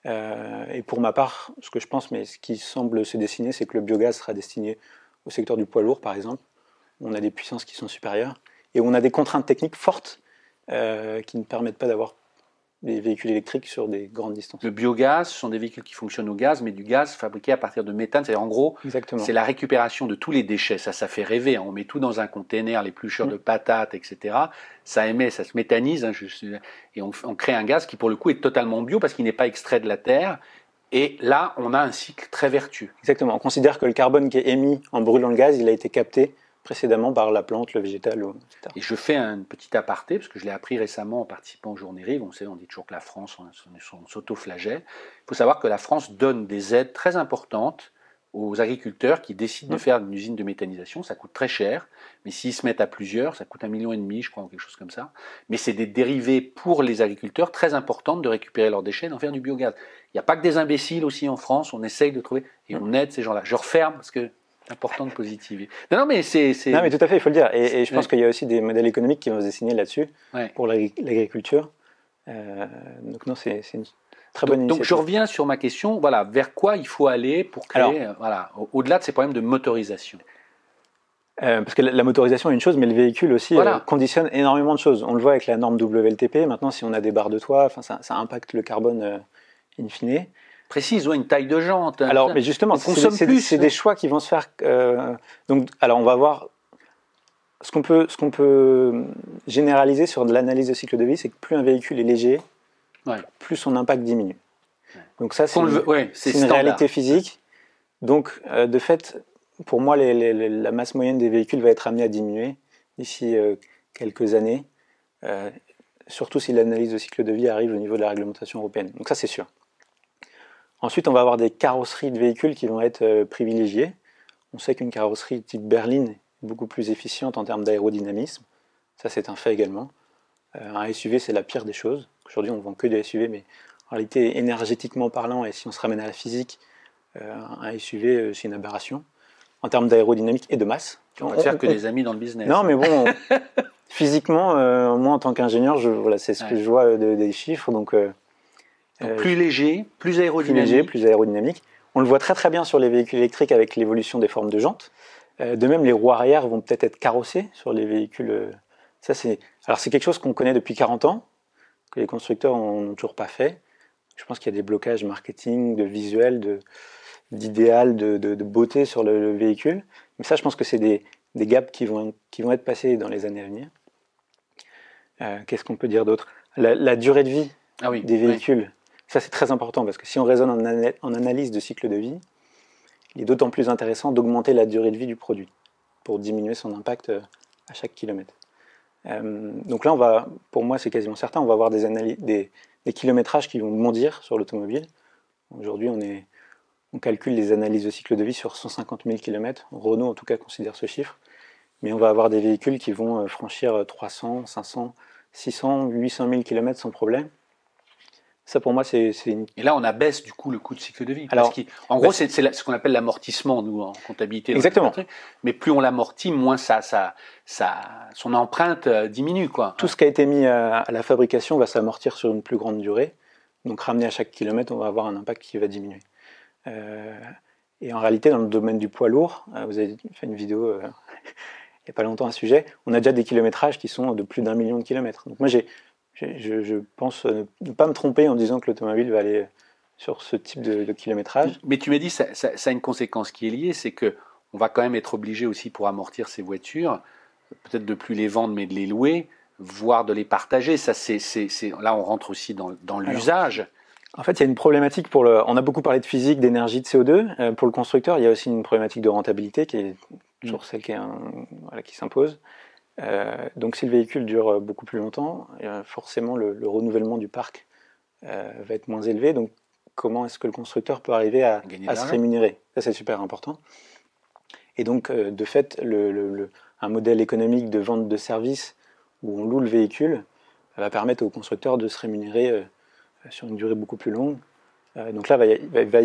Euh, 0.07 0.65
et 0.73 0.83
pour 0.83 1.01
ma 1.01 1.13
part, 1.13 1.51
ce 1.61 1.71
que 1.71 1.81
je 1.81 1.87
pense, 1.89 2.11
mais 2.13 2.25
ce 2.25 2.39
qui 2.39 2.59
semble 2.59 3.05
se 3.05 3.17
dessiner, 3.17 3.51
c'est 3.51 3.67
que 3.67 3.77
le 3.77 3.83
biogaz 3.83 4.19
sera 4.19 4.35
destiné 4.35 4.79
au 5.25 5.31
secteur 5.31 5.57
du 5.57 5.67
poids 5.67 5.83
lourd, 5.83 6.01
par 6.01 6.15
exemple. 6.15 6.43
où 7.01 7.09
On 7.09 7.15
a 7.15 7.21
des 7.21 7.31
puissances 7.33 7.65
qui 7.65 7.75
sont 7.75 7.89
supérieures 7.89 8.35
et 8.75 8.81
on 8.81 8.95
a 8.95 9.01
des 9.01 9.11
contraintes 9.11 9.47
techniques 9.47 9.77
fortes 9.77 10.21
euh, 10.71 11.23
qui 11.23 11.39
ne 11.39 11.45
permettent 11.45 11.79
pas 11.79 11.87
d'avoir 11.87 12.15
des 12.83 13.01
véhicules 13.01 13.31
électriques 13.33 13.67
sur 13.67 13.89
des 13.89 14.07
grandes 14.07 14.35
distances. 14.35 14.63
Le 14.63 14.71
biogaz, 14.71 15.29
ce 15.29 15.37
sont 15.37 15.49
des 15.49 15.59
véhicules 15.59 15.83
qui 15.83 15.95
fonctionnent 15.95 16.29
au 16.29 16.35
gaz, 16.35 16.63
mais 16.63 16.71
du 16.71 16.85
gaz 16.85 17.13
fabriqué 17.13 17.51
à 17.51 17.57
partir 17.57 17.83
de 17.83 17.91
méthane. 17.93 18.25
C'est-à-dire, 18.25 18.41
en 18.43 18.47
gros, 18.47 18.77
c'est 19.19 19.33
la 19.33 19.43
récupération 19.43 20.07
de 20.07 20.15
tous 20.15 20.31
les 20.31 20.45
déchets. 20.45 20.79
Ça, 20.79 20.93
ça 20.93 21.09
fait 21.09 21.25
rêver. 21.25 21.57
hein. 21.57 21.65
On 21.67 21.73
met 21.73 21.87
tout 21.87 21.99
dans 21.99 22.21
un 22.21 22.29
container, 22.29 22.81
l'éplucheur 22.85 23.27
Mm. 23.27 23.31
de 23.31 23.37
patates, 23.37 23.95
etc. 23.95 24.37
Ça 24.85 25.09
émet, 25.09 25.31
ça 25.31 25.43
se 25.43 25.57
méthanise, 25.57 26.05
hein, 26.05 26.13
je 26.13 26.27
et 26.95 27.03
on, 27.03 27.11
on 27.25 27.35
crée 27.35 27.53
un 27.55 27.65
gaz 27.65 27.85
qui, 27.85 27.97
pour 27.97 28.11
le 28.11 28.17
coup, 28.17 28.31
est 28.31 28.41
totalement 28.41 28.81
bio 28.83 29.01
parce 29.01 29.13
qu'il 29.13 29.25
n'est 29.25 29.33
pas 29.33 29.49
extrait 29.49 29.81
de 29.81 29.89
la 29.89 29.97
terre. 29.97 30.39
Et 30.93 31.17
là, 31.21 31.55
on 31.57 31.75
a 31.75 31.81
un 31.81 31.91
cycle 31.91 32.29
très 32.31 32.49
vertueux. 32.49 32.91
Exactement. 33.01 33.35
On 33.35 33.39
considère 33.41 33.81
que 33.81 33.87
le 33.87 33.93
carbone 33.93 34.29
qui 34.29 34.39
est 34.39 34.49
émis 34.49 34.81
en 34.93 35.01
brûlant 35.01 35.31
le 35.31 35.37
gaz, 35.37 35.59
il 35.59 35.69
a 35.69 35.73
été 35.73 35.89
capté 35.89 36.33
précédemment 36.69 37.15
par 37.15 37.31
la 37.31 37.43
plante, 37.43 37.73
le 37.73 37.81
végétal, 37.81 38.19
etc. 38.19 38.75
Et 38.77 38.83
je 38.83 38.95
fais 38.95 39.17
un 39.17 39.39
petit 39.39 39.75
aparté, 39.75 40.19
parce 40.19 40.29
que 40.29 40.39
je 40.39 40.45
l'ai 40.45 40.51
appris 40.51 40.77
récemment 40.77 41.23
en 41.23 41.25
participant 41.25 41.73
aux 41.73 41.77
Journées 41.79 42.05
Rive. 42.05 42.23
On 42.23 42.31
sait, 42.31 42.47
on 42.47 42.57
dit 42.57 42.67
toujours 42.67 42.85
que 42.85 42.93
la 42.93 43.01
France, 43.01 43.39
on, 43.39 43.45
on, 43.45 43.97
on 44.03 44.07
s'auto-flagelle. 44.07 44.83
Il 44.85 45.29
faut 45.29 45.35
savoir 45.35 45.61
que 45.61 45.67
la 45.67 45.79
France 45.79 46.13
donne 46.13 46.47
des 46.47 46.75
aides 46.75 46.93
très 46.93 47.17
importantes 47.17 47.91
aux 48.35 48.61
agriculteurs 48.61 49.23
qui 49.23 49.35
décident 49.35 49.71
de 49.71 49.77
Mm. 49.77 49.79
faire 49.79 49.97
une 49.97 50.13
usine 50.13 50.37
de 50.37 50.45
méthanisation. 50.45 51.03
Ça 51.03 51.15
coûte 51.15 51.33
très 51.33 51.49
cher, 51.49 51.89
mais 52.27 52.31
s'ils 52.31 52.53
se 52.53 52.67
mettent 52.67 52.83
à 52.83 52.87
plusieurs, 52.87 53.35
ça 53.35 53.47
coûte 53.47 53.65
un 53.65 53.69
million 53.69 53.91
et 53.95 53.97
demi, 53.97 54.21
je 54.21 54.31
crois, 54.31 54.43
ou 54.43 54.49
quelque 54.49 54.61
chose 54.61 54.77
comme 54.77 54.91
ça. 54.91 55.15
Mais 55.49 55.57
c'est 55.57 55.73
des 55.73 55.87
dérivés 55.87 56.43
pour 56.43 56.83
les 56.83 57.01
agriculteurs 57.01 57.51
très 57.51 57.73
importantes 57.73 58.21
de 58.21 58.29
récupérer 58.29 58.69
leurs 58.69 58.83
déchets 58.83 59.07
et 59.07 59.09
d'en 59.09 59.19
faire 59.19 59.33
du 59.33 59.41
biogaz. 59.41 59.73
Il 60.13 60.17
n'y 60.17 60.21
a 60.21 60.23
pas 60.23 60.37
que 60.37 60.43
des 60.43 60.59
imbéciles 60.59 61.07
aussi 61.07 61.31
en 61.31 61.39
France, 61.39 61.73
on 61.73 61.83
essaye 61.83 62.13
de 62.13 62.21
trouver, 62.21 62.45
et 62.69 62.77
on 62.77 62.93
aide 62.93 63.11
ces 63.11 63.23
gens-là. 63.23 63.41
Je 63.43 63.55
referme 63.55 63.95
parce 63.95 64.11
que 64.11 64.31
c'est 64.69 64.73
important 64.75 65.07
de 65.07 65.11
positiver. 65.13 65.69
Non, 65.91 65.99
non, 65.99 66.07
mais 66.07 66.23
c'est... 66.23 66.53
c'est- 66.53 66.71
Non, 66.71 66.83
mais 66.83 66.91
tout 66.91 67.03
à 67.03 67.09
fait, 67.09 67.17
il 67.17 67.21
faut 67.21 67.31
le 67.31 67.35
dire. 67.35 67.49
Et, 67.55 67.81
et 67.81 67.85
je 67.85 67.95
pense 67.95 68.05
Ouais. 68.05 68.11
qu'il 68.11 68.19
y 68.21 68.25
a 68.25 68.29
aussi 68.29 68.45
des 68.47 68.61
modèles 68.61 68.87
économiques 68.87 69.21
qui 69.21 69.31
vont 69.31 69.41
se 69.41 69.47
dessiner 69.47 69.75
là-dessus 69.75 70.09
Ouais. 70.35 70.51
pour 70.55 70.67
l'agri- 70.67 70.93
l'agriculture. 71.03 71.71
Euh, 72.29 72.67
donc 73.03 73.27
non, 73.27 73.35
c'est 73.35 73.63
c'est 73.63 73.79
une 73.79 73.85
très 74.35 74.47
bonne 74.47 74.67
Donc, 74.67 74.79
donc 74.79 74.87
je 74.87 74.93
reviens 74.95 75.25
sur 75.25 75.47
ma 75.47 75.57
question, 75.57 75.99
voilà, 75.99 76.25
vers 76.25 76.53
quoi 76.53 76.77
il 76.77 76.87
faut 76.87 77.07
aller 77.07 77.43
pour 77.45 77.67
créer, 77.67 77.83
Alors- 77.83 77.95
euh, 77.95 78.13
voilà, 78.19 78.51
au- 78.59 78.69
au-delà 78.75 78.99
de 78.99 79.05
ces 79.05 79.13
problèmes 79.13 79.33
de 79.33 79.41
motorisation? 79.41 80.19
Euh, 81.43 81.63
parce 81.63 81.75
que 81.75 81.83
la, 81.83 81.93
la 81.93 82.03
motorisation 82.05 82.51
est 82.51 82.55
une 82.55 82.61
chose, 82.61 82.77
mais 82.77 82.87
le 82.87 82.95
véhicule 82.95 83.33
aussi 83.33 83.55
Voilà. 83.55 83.77
euh, 83.77 83.81
conditionne 83.81 84.29
énormément 84.33 84.75
de 84.75 84.79
choses. 84.81 85.05
On 85.05 85.15
le 85.15 85.23
voit 85.23 85.31
avec 85.33 85.47
la 85.47 85.57
norme 85.57 85.77
WLTP. 85.81 86.47
Maintenant, 86.47 86.71
si 86.73 86.85
on 86.85 86.93
a 86.93 87.01
des 87.01 87.13
barres 87.13 87.31
de 87.31 87.39
toit, 87.39 87.69
ça, 87.81 87.99
ça 88.03 88.17
impacte 88.17 88.53
le 88.55 88.63
carbone 88.63 89.03
euh, 89.03 89.19
in 89.81 89.89
fine. 89.89 90.27
Précise, 90.69 91.09
ouais, 91.09 91.17
une 91.17 91.27
taille 91.27 91.47
de 91.47 91.61
jante. 91.61 92.03
hein, 92.03 92.09
Alors, 92.09 92.33
mais 92.35 92.43
justement, 92.43 92.77
c'est 92.77 92.93
plus, 93.27 93.41
c'est 93.41 93.57
hein. 93.57 93.59
des 93.59 93.71
choix 93.71 93.95
qui 93.95 94.07
vont 94.09 94.21
se 94.21 94.29
faire. 94.29 94.51
euh, 94.63 95.15
donc, 95.49 95.69
alors, 95.81 95.99
on 95.99 96.03
va 96.05 96.15
voir. 96.17 96.49
Ce 97.63 97.73
qu'on 97.73 97.83
peut, 97.83 98.07
peut 98.33 99.05
généraliser 99.49 100.07
sur 100.07 100.25
de 100.27 100.33
l'analyse 100.33 100.69
de 100.69 100.75
cycle 100.75 100.97
de 100.97 101.05
vie, 101.05 101.17
c'est 101.17 101.29
que 101.29 101.37
plus 101.41 101.57
un 101.57 101.63
véhicule 101.63 101.99
est 101.99 102.05
léger, 102.05 102.41
Ouais. 103.07 103.17
plus 103.41 103.57
son 103.57 103.75
impact 103.77 104.03
diminue. 104.05 104.37
Ouais. 104.95 105.01
Donc 105.19 105.35
ça, 105.35 105.47
c'est 105.49 105.59
une, 105.59 105.67
ouais, 105.87 106.13
réalité 106.49 106.87
physique. 106.87 107.41
Donc, 108.01 108.31
euh, 108.49 108.67
de 108.69 108.79
fait, 108.79 109.19
pour 109.67 109.81
moi, 109.81 109.97
les- 109.97 110.15
les- 110.15 110.33
les- 110.35 110.49
la 110.49 110.71
masse 110.71 110.95
moyenne 110.95 111.19
des 111.19 111.29
véhicules 111.31 111.61
va 111.61 111.71
être 111.71 111.89
amenée 111.89 112.05
à 112.05 112.09
diminuer 112.09 112.55
d'ici 112.97 113.37
euh, 113.37 113.57
quelques 113.93 114.35
années, 114.35 114.65
euh, 115.25 115.51
surtout 116.07 116.39
si 116.39 116.53
l'analyse 116.53 116.93
de 116.93 116.99
cycle 116.99 117.25
de 117.25 117.33
vie 117.33 117.49
arrive 117.49 117.73
au 117.73 117.77
niveau 117.79 117.97
de 117.97 118.03
la 118.03 118.11
réglementation 118.11 118.61
européenne. 118.61 118.93
Donc 118.97 119.09
ça, 119.09 119.17
c'est 119.17 119.27
sûr. 119.27 119.47
Ensuite, 120.81 121.09
on 121.09 121.13
va 121.13 121.21
avoir 121.21 121.37
des 121.37 121.51
carrosseries 121.51 122.11
de 122.11 122.19
véhicules 122.19 122.55
qui 122.55 122.67
vont 122.67 122.81
être 122.81 123.03
euh, 123.03 123.25
privilégiées. 123.25 123.93
On 124.53 124.59
sait 124.59 124.75
qu'une 124.75 124.91
carrosserie 124.91 125.43
type 125.43 125.63
berline 125.63 126.11
est 126.11 126.19
beaucoup 126.43 126.67
plus 126.67 126.91
efficiente 126.91 127.37
en 127.37 127.45
termes 127.45 127.65
d'aérodynamisme. 127.65 128.45
Ça, 128.97 129.09
c'est 129.09 129.29
un 129.29 129.37
fait 129.37 129.53
également. 129.53 129.91
Euh, 130.57 130.75
un 130.75 130.93
SUV, 130.93 131.19
c'est 131.19 131.33
la 131.33 131.43
pire 131.43 131.65
des 131.65 131.73
choses. 131.73 132.09
Aujourd'hui, 132.27 132.53
on 132.53 132.61
vend 132.61 132.75
que 132.75 132.87
des 132.87 133.03
SUV, 133.03 133.29
mais 133.29 133.45
en 133.91 133.97
réalité, 133.97 134.39
énergétiquement 134.39 135.11
parlant, 135.11 135.45
et 135.45 135.53
si 135.53 135.67
on 135.67 135.73
se 135.73 135.81
ramène 135.81 136.01
à 136.01 136.07
la 136.07 136.13
physique, 136.13 136.61
euh, 137.21 137.35
un 137.61 137.77
SUV, 137.77 138.33
c'est 138.35 138.47
une 138.47 138.55
aberration 138.55 139.03
en 139.63 139.69
termes 139.69 139.89
d'aérodynamique 139.89 140.45
et 140.51 140.57
de 140.57 140.65
masse. 140.65 141.01
On 141.21 141.29
va 141.29 141.43
faire 141.43 141.59
que 141.59 141.67
des 141.67 141.85
amis 141.85 142.05
dans 142.05 142.13
le 142.13 142.21
business. 142.21 142.47
Non, 142.47 142.63
mais 142.63 142.77
bon, 142.77 143.07
physiquement, 143.89 144.55
moi 144.97 145.15
en 145.15 145.19
tant 145.19 145.35
qu'ingénieur, 145.35 145.79
voilà, 145.79 146.19
c'est 146.19 146.35
ce 146.35 146.45
que 146.45 146.55
je 146.55 146.63
vois 146.63 146.97
des 146.97 147.33
chiffres. 147.33 147.73
Donc, 147.73 147.93
plus 149.17 149.37
léger, 149.37 149.87
plus 149.99 150.21
aérodynamique. 150.21 150.65
Plus 150.65 150.73
léger, 150.73 150.85
plus 150.85 151.07
aérodynamique. 151.07 151.63
On 151.95 152.01
le 152.01 152.07
voit 152.07 152.19
très 152.19 152.35
très 152.35 152.51
bien 152.51 152.65
sur 152.65 152.79
les 152.79 152.89
véhicules 152.89 153.19
électriques 153.19 153.53
avec 153.53 153.77
l'évolution 153.77 154.19
des 154.19 154.29
formes 154.29 154.51
de 154.51 154.59
jantes. 154.59 154.93
de 155.41 155.67
même, 155.67 155.85
les 155.85 155.93
roues 155.93 156.13
arrière 156.13 156.47
vont 156.47 156.61
peut-être 156.61 156.85
être 156.85 156.99
carrossées 156.99 157.49
sur 157.53 157.73
les 157.73 157.87
véhicules. 157.87 158.51
ça, 159.01 159.15
c'est 159.15 159.39
alors 159.69 159.79
c'est 159.79 159.91
quelque 159.91 160.03
chose 160.03 160.19
qu'on 160.19 160.33
connaît 160.33 160.55
depuis 160.55 160.75
40 160.75 161.05
ans, 161.05 161.27
que 161.93 162.01
les 162.01 162.07
constructeurs 162.07 162.57
n'ont 162.57 162.95
toujours 162.95 163.15
pas 163.15 163.29
fait. 163.29 163.61
Je 164.17 164.25
pense 164.25 164.39
qu'il 164.39 164.53
y 164.53 164.57
a 164.57 164.59
des 164.59 164.63
blocages 164.63 165.05
marketing, 165.05 165.77
de 165.77 165.85
visuel, 165.85 166.61
d'idéal, 167.31 167.95
de, 167.97 168.17
de, 168.17 168.45
beauté 168.45 168.87
sur 168.87 169.05
le, 169.05 169.33
véhicule. 169.37 169.85
Mais 170.19 170.25
ça, 170.25 170.37
je 170.37 170.43
pense 170.43 170.57
que 170.57 170.65
c'est 170.65 170.79
des, 170.79 171.05
des, 171.35 171.47
gaps 171.47 171.71
qui 171.71 171.87
vont, 171.87 172.15
qui 172.31 172.43
vont 172.43 172.51
être 172.51 172.65
passés 172.65 172.97
dans 172.97 173.09
les 173.09 173.27
années 173.27 173.43
à 173.43 173.45
venir. 173.45 173.69
Euh, 175.21 175.39
qu'est-ce 175.47 175.65
qu'on 175.65 175.77
peut 175.77 175.89
dire 175.89 176.05
d'autre? 176.05 176.27
La, 176.57 176.97
durée 176.97 177.23
de 177.23 177.29
vie 177.29 177.51
ah 177.83 177.91
des 177.91 178.17
véhicules. 178.17 178.73
Ça, 179.09 179.21
c'est 179.21 179.31
très 179.31 179.51
important 179.51 179.87
parce 179.87 179.97
que 179.97 180.07
si 180.07 180.19
on 180.19 180.25
raisonne 180.25 180.51
en, 180.51 181.15
analyse 181.15 181.51
de 181.51 181.61
cycle 181.61 181.89
de 181.89 181.97
vie, 181.97 182.19
il 183.17 183.23
est 183.23 183.25
d'autant 183.25 183.49
plus 183.49 183.71
intéressant 183.71 184.13
d'augmenter 184.13 184.53
la 184.53 184.67
durée 184.67 184.91
de 184.91 184.99
vie 184.99 185.07
du 185.07 185.17
produit 185.17 185.49
pour 186.05 186.19
diminuer 186.19 186.55
son 186.55 186.77
impact 186.77 187.09
euh, 187.09 187.21
à 187.71 187.75
chaque 187.75 187.95
kilomètre. 187.95 188.35
Euh, 189.07 189.51
donc 189.65 189.87
là, 189.87 190.27
pour 190.51 190.63
moi, 190.63 190.77
c'est 190.77 190.91
quasiment 190.91 191.17
certain, 191.17 191.41
on 191.41 191.47
va 191.47 191.55
avoir 191.55 191.71
des, 191.71 192.51
kilométrages 192.95 193.49
qui 193.49 193.61
vont 193.61 193.71
bondir 193.71 194.23
sur 194.23 194.37
l'automobile. 194.37 194.87
Aujourd'hui, 195.59 195.89
on, 195.89 195.99
on 196.93 196.99
calcule 196.99 197.35
les 197.35 197.51
analyses 197.53 197.85
de 197.85 197.91
cycle 197.91 198.15
de 198.15 198.25
vie 198.25 198.35
sur 198.35 198.57
150 198.57 199.05
000 199.07 199.17
km. 199.17 199.67
Renault, 199.73 200.09
en 200.09 200.15
tout 200.15 200.27
cas, 200.27 200.37
considère 200.37 200.77
ce 200.77 200.85
chiffre. 200.85 201.19
Mais 201.81 201.95
on 201.95 201.99
va 201.99 202.11
avoir 202.11 202.29
des 202.29 202.41
véhicules 202.41 202.79
qui 202.79 202.93
vont 202.93 203.21
euh, 203.21 203.27
franchir 203.27 203.87
300, 203.87 204.45
500, 204.45 204.95
600, 205.33 205.87
800 205.89 206.29
000 206.29 206.43
km 206.43 206.79
sans 206.79 206.91
problème. 206.91 207.31
Ça, 208.49 208.61
pour 208.61 208.73
moi, 208.73 208.83
c'est 208.83 209.13
une... 209.27 209.45
Et 209.59 209.63
là, 209.63 209.77
on 209.77 209.85
abaisse 209.85 210.23
du 210.23 210.33
coup 210.33 210.51
le 210.51 210.59
coût 210.59 210.75
de 210.75 210.81
cycle 210.81 211.05
de 211.05 211.13
vie. 211.13 211.29
Alors, 211.31 211.53
en 211.91 211.99
gros, 211.99 212.13
c'est 212.13 212.31
ce 212.31 212.65
qu'on 212.65 212.73
appelle 212.73 212.93
l'amortissement, 212.93 213.61
nous, 213.63 213.83
en 213.83 213.93
comptabilité. 214.07 214.53
Exactement. 214.53 214.91
Mais 215.45 215.53
plus 215.53 215.71
on 215.71 215.83
l'amortit, 215.83 216.33
moins 216.33 216.57
ça, 216.57 216.81
ça, 216.81 217.15
ça, 217.45 217.79
son 218.15 218.33
empreinte 218.33 218.87
euh, 218.87 219.07
diminue. 219.07 219.51
Quoi. 219.51 219.75
Tout 219.77 219.87
ce 219.87 219.97
qui 219.97 220.05
a 220.05 220.07
été 220.07 220.25
mis 220.25 220.47
à, 220.47 220.83
la 220.89 221.03
fabrication 221.03 221.59
va 221.59 221.67
s'amortir 221.67 222.17
sur 222.17 222.31
une 222.31 222.41
plus 222.41 222.57
grande 222.57 222.81
durée. 222.81 223.15
Donc, 223.67 223.83
ramener 223.83 224.07
à 224.07 224.11
chaque 224.11 224.31
kilomètre, 224.31 224.73
on 224.73 224.79
va 224.79 224.87
avoir 224.87 225.05
un 225.05 225.17
impact 225.17 225.43
qui 225.43 225.59
va 225.59 225.69
diminuer. 225.69 226.01
Euh, 226.67 227.21
et 227.83 227.93
en 227.93 228.01
réalité, 228.01 228.31
dans 228.31 228.39
le 228.39 228.49
domaine 228.49 228.79
du 228.79 228.89
poids 228.89 229.11
lourd, 229.11 229.45
euh, 229.57 229.67
vous 229.67 229.79
avez 229.79 229.95
fait 230.15 230.27
une 230.27 230.37
vidéo 230.37 230.81
il 231.89 231.91
n'y 231.91 231.91
a 231.91 231.93
pas 231.93 232.03
longtemps 232.03 232.27
à 232.27 232.33
ce 232.33 232.39
sujet, 232.39 232.65
on 232.87 232.95
a 232.95 233.01
déjà 233.01 233.13
des 233.13 233.25
kilométrages 233.25 233.79
qui 233.79 233.89
sont 233.89 234.13
de 234.13 234.23
plus 234.23 234.41
d'un 234.41 234.55
million 234.55 234.79
de 234.79 234.85
kilomètres. 234.85 235.29
Donc, 235.29 235.39
moi, 235.39 235.49
j'ai 235.49 235.67
je, 236.21 236.81
pense 236.97 237.25
ne 237.27 237.73
pas 237.73 237.87
me 237.87 237.93
tromper 237.93 238.29
en 238.29 238.35
disant 238.35 238.61
que 238.61 238.71
l'automobile 238.71 239.11
va 239.11 239.19
aller 239.21 239.47
sur 239.97 240.23
ce 240.23 240.37
type 240.37 240.63
de, 240.63 240.93
kilométrage. 240.93 241.59
Mais 241.65 241.79
tu 241.79 241.91
m'as 241.91 241.99
dit, 241.99 242.11
ça, 242.11 242.33
ça, 242.35 242.57
ça, 242.57 242.71
a 242.71 242.73
une 242.73 242.81
conséquence 242.81 243.33
qui 243.33 243.49
est 243.49 243.51
liée, 243.51 243.73
c'est 243.73 243.93
que 243.93 244.17
on 244.55 244.59
va 244.59 244.69
quand 244.69 244.83
même 244.83 244.95
être 244.95 245.15
obligé 245.15 245.47
aussi 245.47 245.71
pour 245.71 245.89
amortir 245.89 246.29
ces 246.29 246.43
voitures, 246.43 247.01
peut-être 247.65 247.85
de 247.85 247.95
plus 247.95 248.15
les 248.15 248.29
vendre, 248.29 248.55
mais 248.55 248.67
de 248.67 248.75
les 248.75 248.87
louer, 248.87 249.29
voire 249.59 250.05
de 250.05 250.13
les 250.13 250.25
partager. 250.25 250.77
Ça, 250.77 250.95
c'est, 250.95 251.19
là, 251.81 251.95
on 251.95 252.03
rentre 252.03 252.31
aussi 252.31 252.55
dans, 252.55 252.73
dans 252.83 253.01
l'usage. 253.01 253.67
En 254.15 254.23
fait, 254.23 254.33
il 254.33 254.41
y 254.41 254.43
a 254.45 254.47
une 254.47 254.55
problématique 254.55 255.09
pour 255.09 255.23
le. 255.23 255.43
On 255.47 255.57
a 255.57 255.63
beaucoup 255.63 255.83
parlé 255.83 256.01
de 256.01 256.07
physique, 256.07 256.41
d'énergie, 256.41 256.81
de 256.81 256.87
CO2. 256.87 257.35
Euh, 257.41 257.53
pour 257.53 257.67
le 257.67 257.73
constructeur, 257.73 258.19
il 258.19 258.25
y 258.25 258.27
a 258.27 258.31
aussi 258.31 258.49
une 258.49 258.63
problématique 258.63 259.03
de 259.03 259.09
rentabilité 259.09 259.67
qui 259.67 259.77
est 259.77 259.97
toujours 260.41 260.61
mm. 260.61 260.65
celle 260.65 260.83
qui, 260.83 260.95
qui 261.85 261.95
s'impose. 261.95 262.39
Euh, 263.01 263.49
donc 263.57 263.77
si 263.77 263.87
le 263.87 263.93
véhicule 263.93 264.25
dure 264.25 264.61
beaucoup 264.61 264.85
plus 264.85 264.99
longtemps, 264.99 265.47
euh, 265.63 265.83
forcément 265.85 266.37
le, 266.37 266.59
renouvellement 266.69 267.19
du 267.19 267.29
parc 267.29 267.67
euh, 268.25 268.51
va 268.61 268.75
être 268.75 268.89
moins 268.89 269.03
élevé. 269.03 269.33
Donc 269.33 269.51
comment 269.95 270.27
est-ce 270.27 270.39
que 270.39 270.47
le 270.47 270.53
constructeur 270.53 271.01
peut 271.01 271.13
arriver 271.13 271.43
à, 271.43 271.63
se 271.95 272.07
rémunérer? 272.07 272.59
Ça 272.75 272.83
c'est 272.83 272.93
super 272.93 273.21
important. 273.21 273.59
Et 274.77 274.85
donc 274.85 275.11
de 275.11 275.45
fait, 275.45 275.81
un 276.81 276.89
modèle 276.89 277.21
économique 277.21 277.71
de 277.71 277.79
vente 277.81 278.09
de 278.09 278.17
services 278.17 278.77
où 279.23 279.41
on 279.41 279.45
loue 279.45 279.61
le 279.61 279.69
véhicule 279.69 280.25
va 280.77 280.91
permettre 280.91 281.25
au 281.25 281.31
constructeur 281.31 281.79
de 281.79 281.89
se 281.89 281.99
rémunérer 281.99 282.65
sur 283.31 283.49
une 283.49 283.57
durée 283.57 283.75
beaucoup 283.75 283.97
plus 283.97 284.13
longue. 284.13 284.37
donc 285.13 285.29
là, 285.29 285.45
il 285.45 285.69
va, 285.69 285.99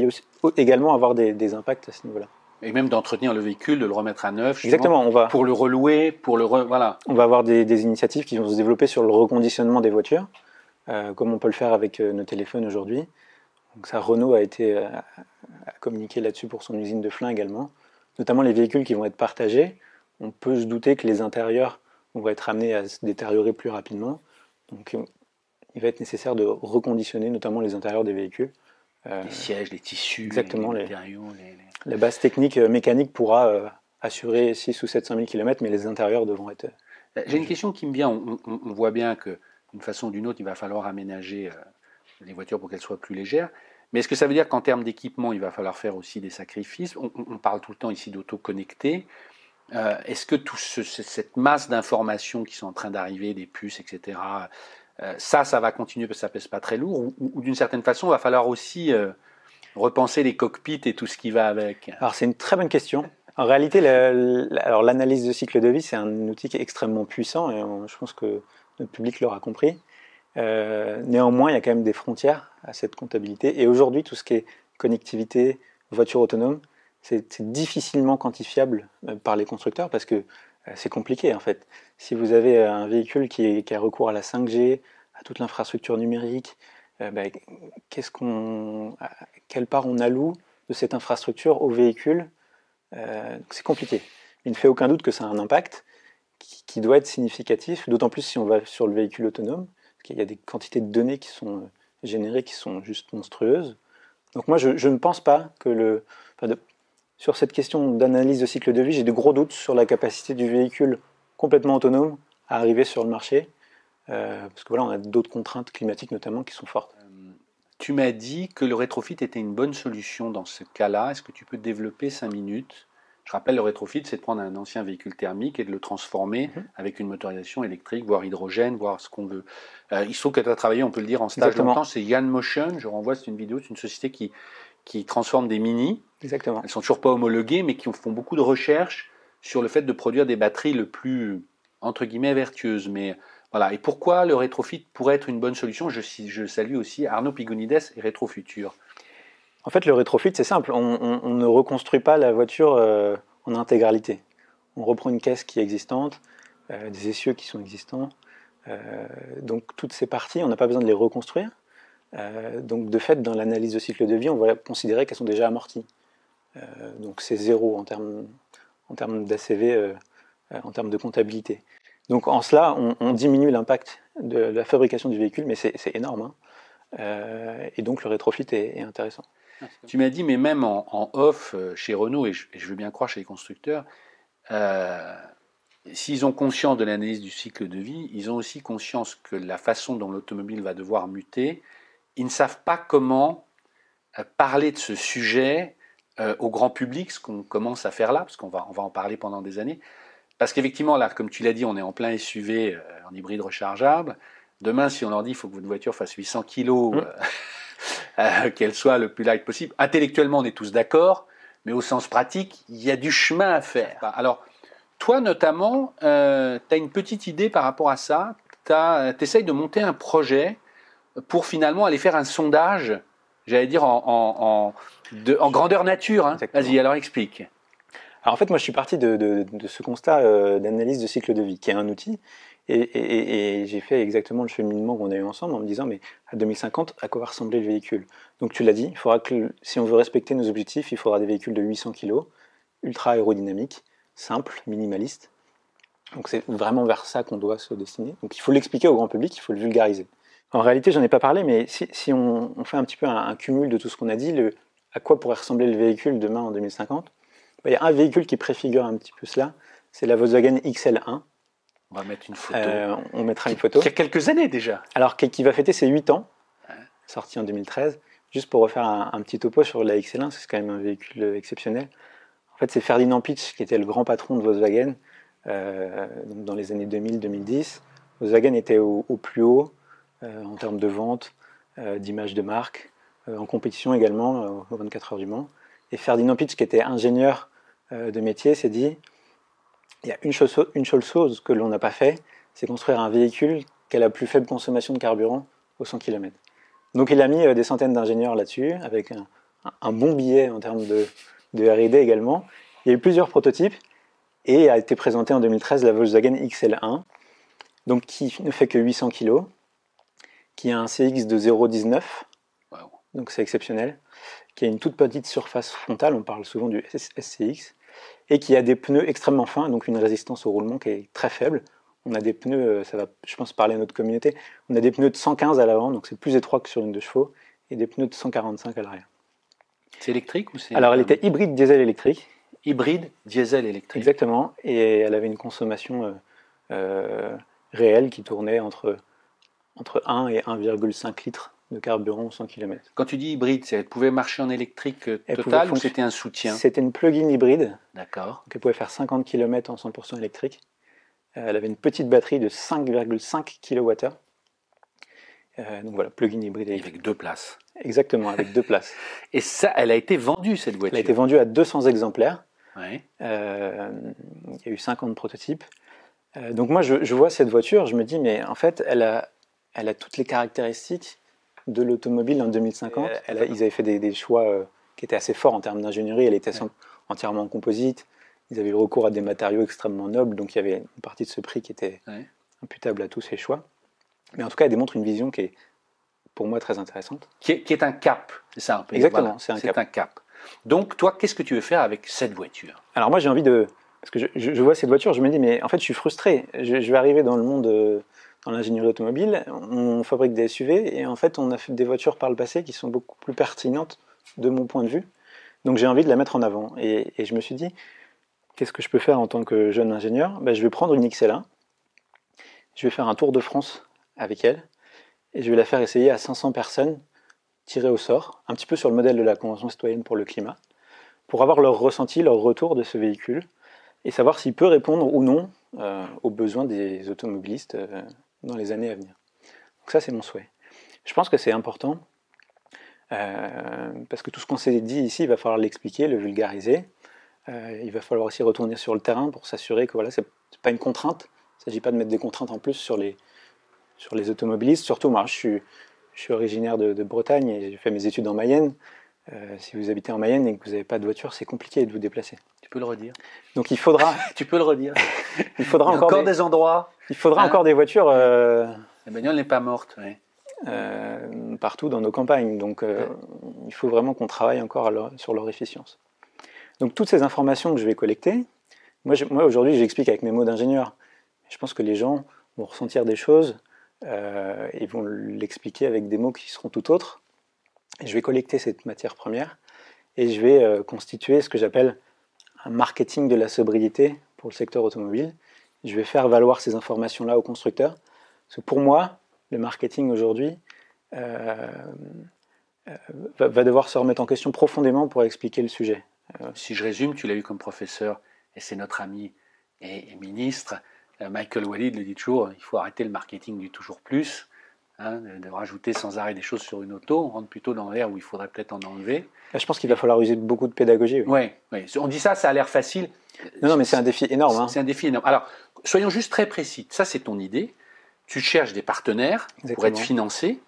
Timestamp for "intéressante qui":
386.80-387.52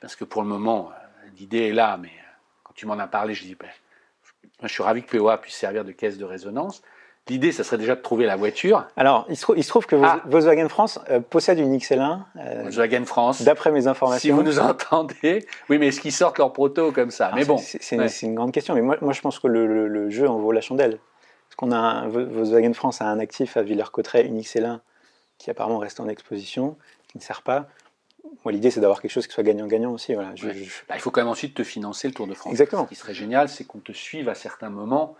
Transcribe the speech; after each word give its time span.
parce 0.00 0.14
que 0.14 0.24
pour 0.24 0.42
le 0.42 0.48
moment, 0.48 0.90
euh, 0.90 1.28
l'idée 1.36 1.68
est 1.68 1.72
là, 1.72 1.98
mais 2.00 2.08
euh, 2.08 2.32
quand 2.62 2.72
tu 2.74 2.86
m'en 2.86 2.98
as 2.98 3.08
parlé, 3.08 3.34
je 3.34 3.42
dis, 3.42 3.56
ben, 3.56 3.68
je 4.62 4.68
suis 4.68 4.82
ravi 4.82 5.02
que 5.02 5.16
POA 5.16 5.38
puisse 5.38 5.56
servir 5.56 5.84
de 5.84 5.92
caisse 5.92 6.18
de 6.18 6.24
résonance. 6.24 6.82
L'idée, 7.28 7.50
ça 7.50 7.64
serait 7.64 7.78
déjà 7.78 7.96
de 7.96 8.00
trouver 8.00 8.24
la 8.24 8.36
voiture. 8.36 8.86
Alors, 8.96 9.26
il 9.28 9.36
se, 9.36 9.46
il 9.56 9.64
se 9.64 9.68
trouve 9.68 9.86
que 9.86 9.96
ah. 9.96 10.22
Volkswagen 10.26 10.68
France 10.68 11.00
euh, 11.10 11.18
possède 11.18 11.58
une 11.58 11.76
XL1. 11.76 12.20
Euh, 12.36 12.62
Volkswagen 12.62 13.04
France. 13.04 13.42
D'après 13.42 13.72
mes 13.72 13.88
informations. 13.88 14.20
Si 14.20 14.30
vous 14.30 14.44
nous 14.44 14.60
entendez. 14.60 15.44
Oui, 15.68 15.78
mais 15.78 15.88
est-ce 15.88 16.00
qu'ils 16.00 16.12
sortent 16.12 16.38
leur 16.38 16.52
proto 16.52 16.92
comme 16.92 17.10
ça? 17.10 17.32
Mais 17.34 17.44
bon. 17.44 17.58
C'est 17.58 17.96
une, 18.22 18.34
grande 18.36 18.52
question. 18.52 18.74
Mais 18.74 18.82
moi, 18.82 18.96
moi 19.00 19.12
je 19.12 19.20
pense 19.20 19.40
que 19.40 19.48
le, 19.48 19.88
le, 19.88 20.10
jeu 20.10 20.28
en 20.28 20.38
vaut 20.38 20.52
la 20.52 20.60
chandelle. 20.60 20.98
Parce 21.48 21.56
qu'on 21.56 21.72
a 21.72 21.76
un, 21.76 22.08
Volkswagen 22.08 22.74
France 22.74 23.00
a 23.00 23.06
un 23.06 23.18
actif 23.18 23.56
à 23.56 23.62
Villers-Cotterêts, 23.62 24.24
une 24.24 24.40
XL1 24.40 24.78
qui 25.38 25.50
apparemment 25.50 25.78
reste 25.78 25.98
en 25.98 26.08
exposition, 26.08 26.76
qui 27.08 27.18
ne 27.18 27.22
sert 27.22 27.42
pas. 27.42 27.66
Moi, 28.44 28.52
l'idée, 28.52 28.70
c'est 28.70 28.80
d'avoir 28.80 29.02
quelque 29.02 29.10
chose 29.10 29.26
qui 29.26 29.32
soit 29.32 29.42
gagnant-gagnant 29.42 29.92
aussi. 29.92 30.14
Voilà. 30.14 30.30
Bah, 30.88 30.94
il 30.94 31.00
faut 31.00 31.10
quand 31.10 31.20
même 31.20 31.28
ensuite 31.28 31.54
te 31.54 31.64
financer 31.64 32.06
le 32.06 32.14
Tour 32.14 32.28
de 32.28 32.34
France. 32.34 32.52
Exactement. 32.52 32.84
Ce 32.84 32.88
qui 32.90 32.94
serait 32.94 33.14
génial, 33.14 33.48
c'est 33.48 33.64
qu'on 33.64 33.80
te 33.80 33.92
suive 33.92 34.28
à 34.28 34.34
certains 34.34 34.70
moments 34.70 35.16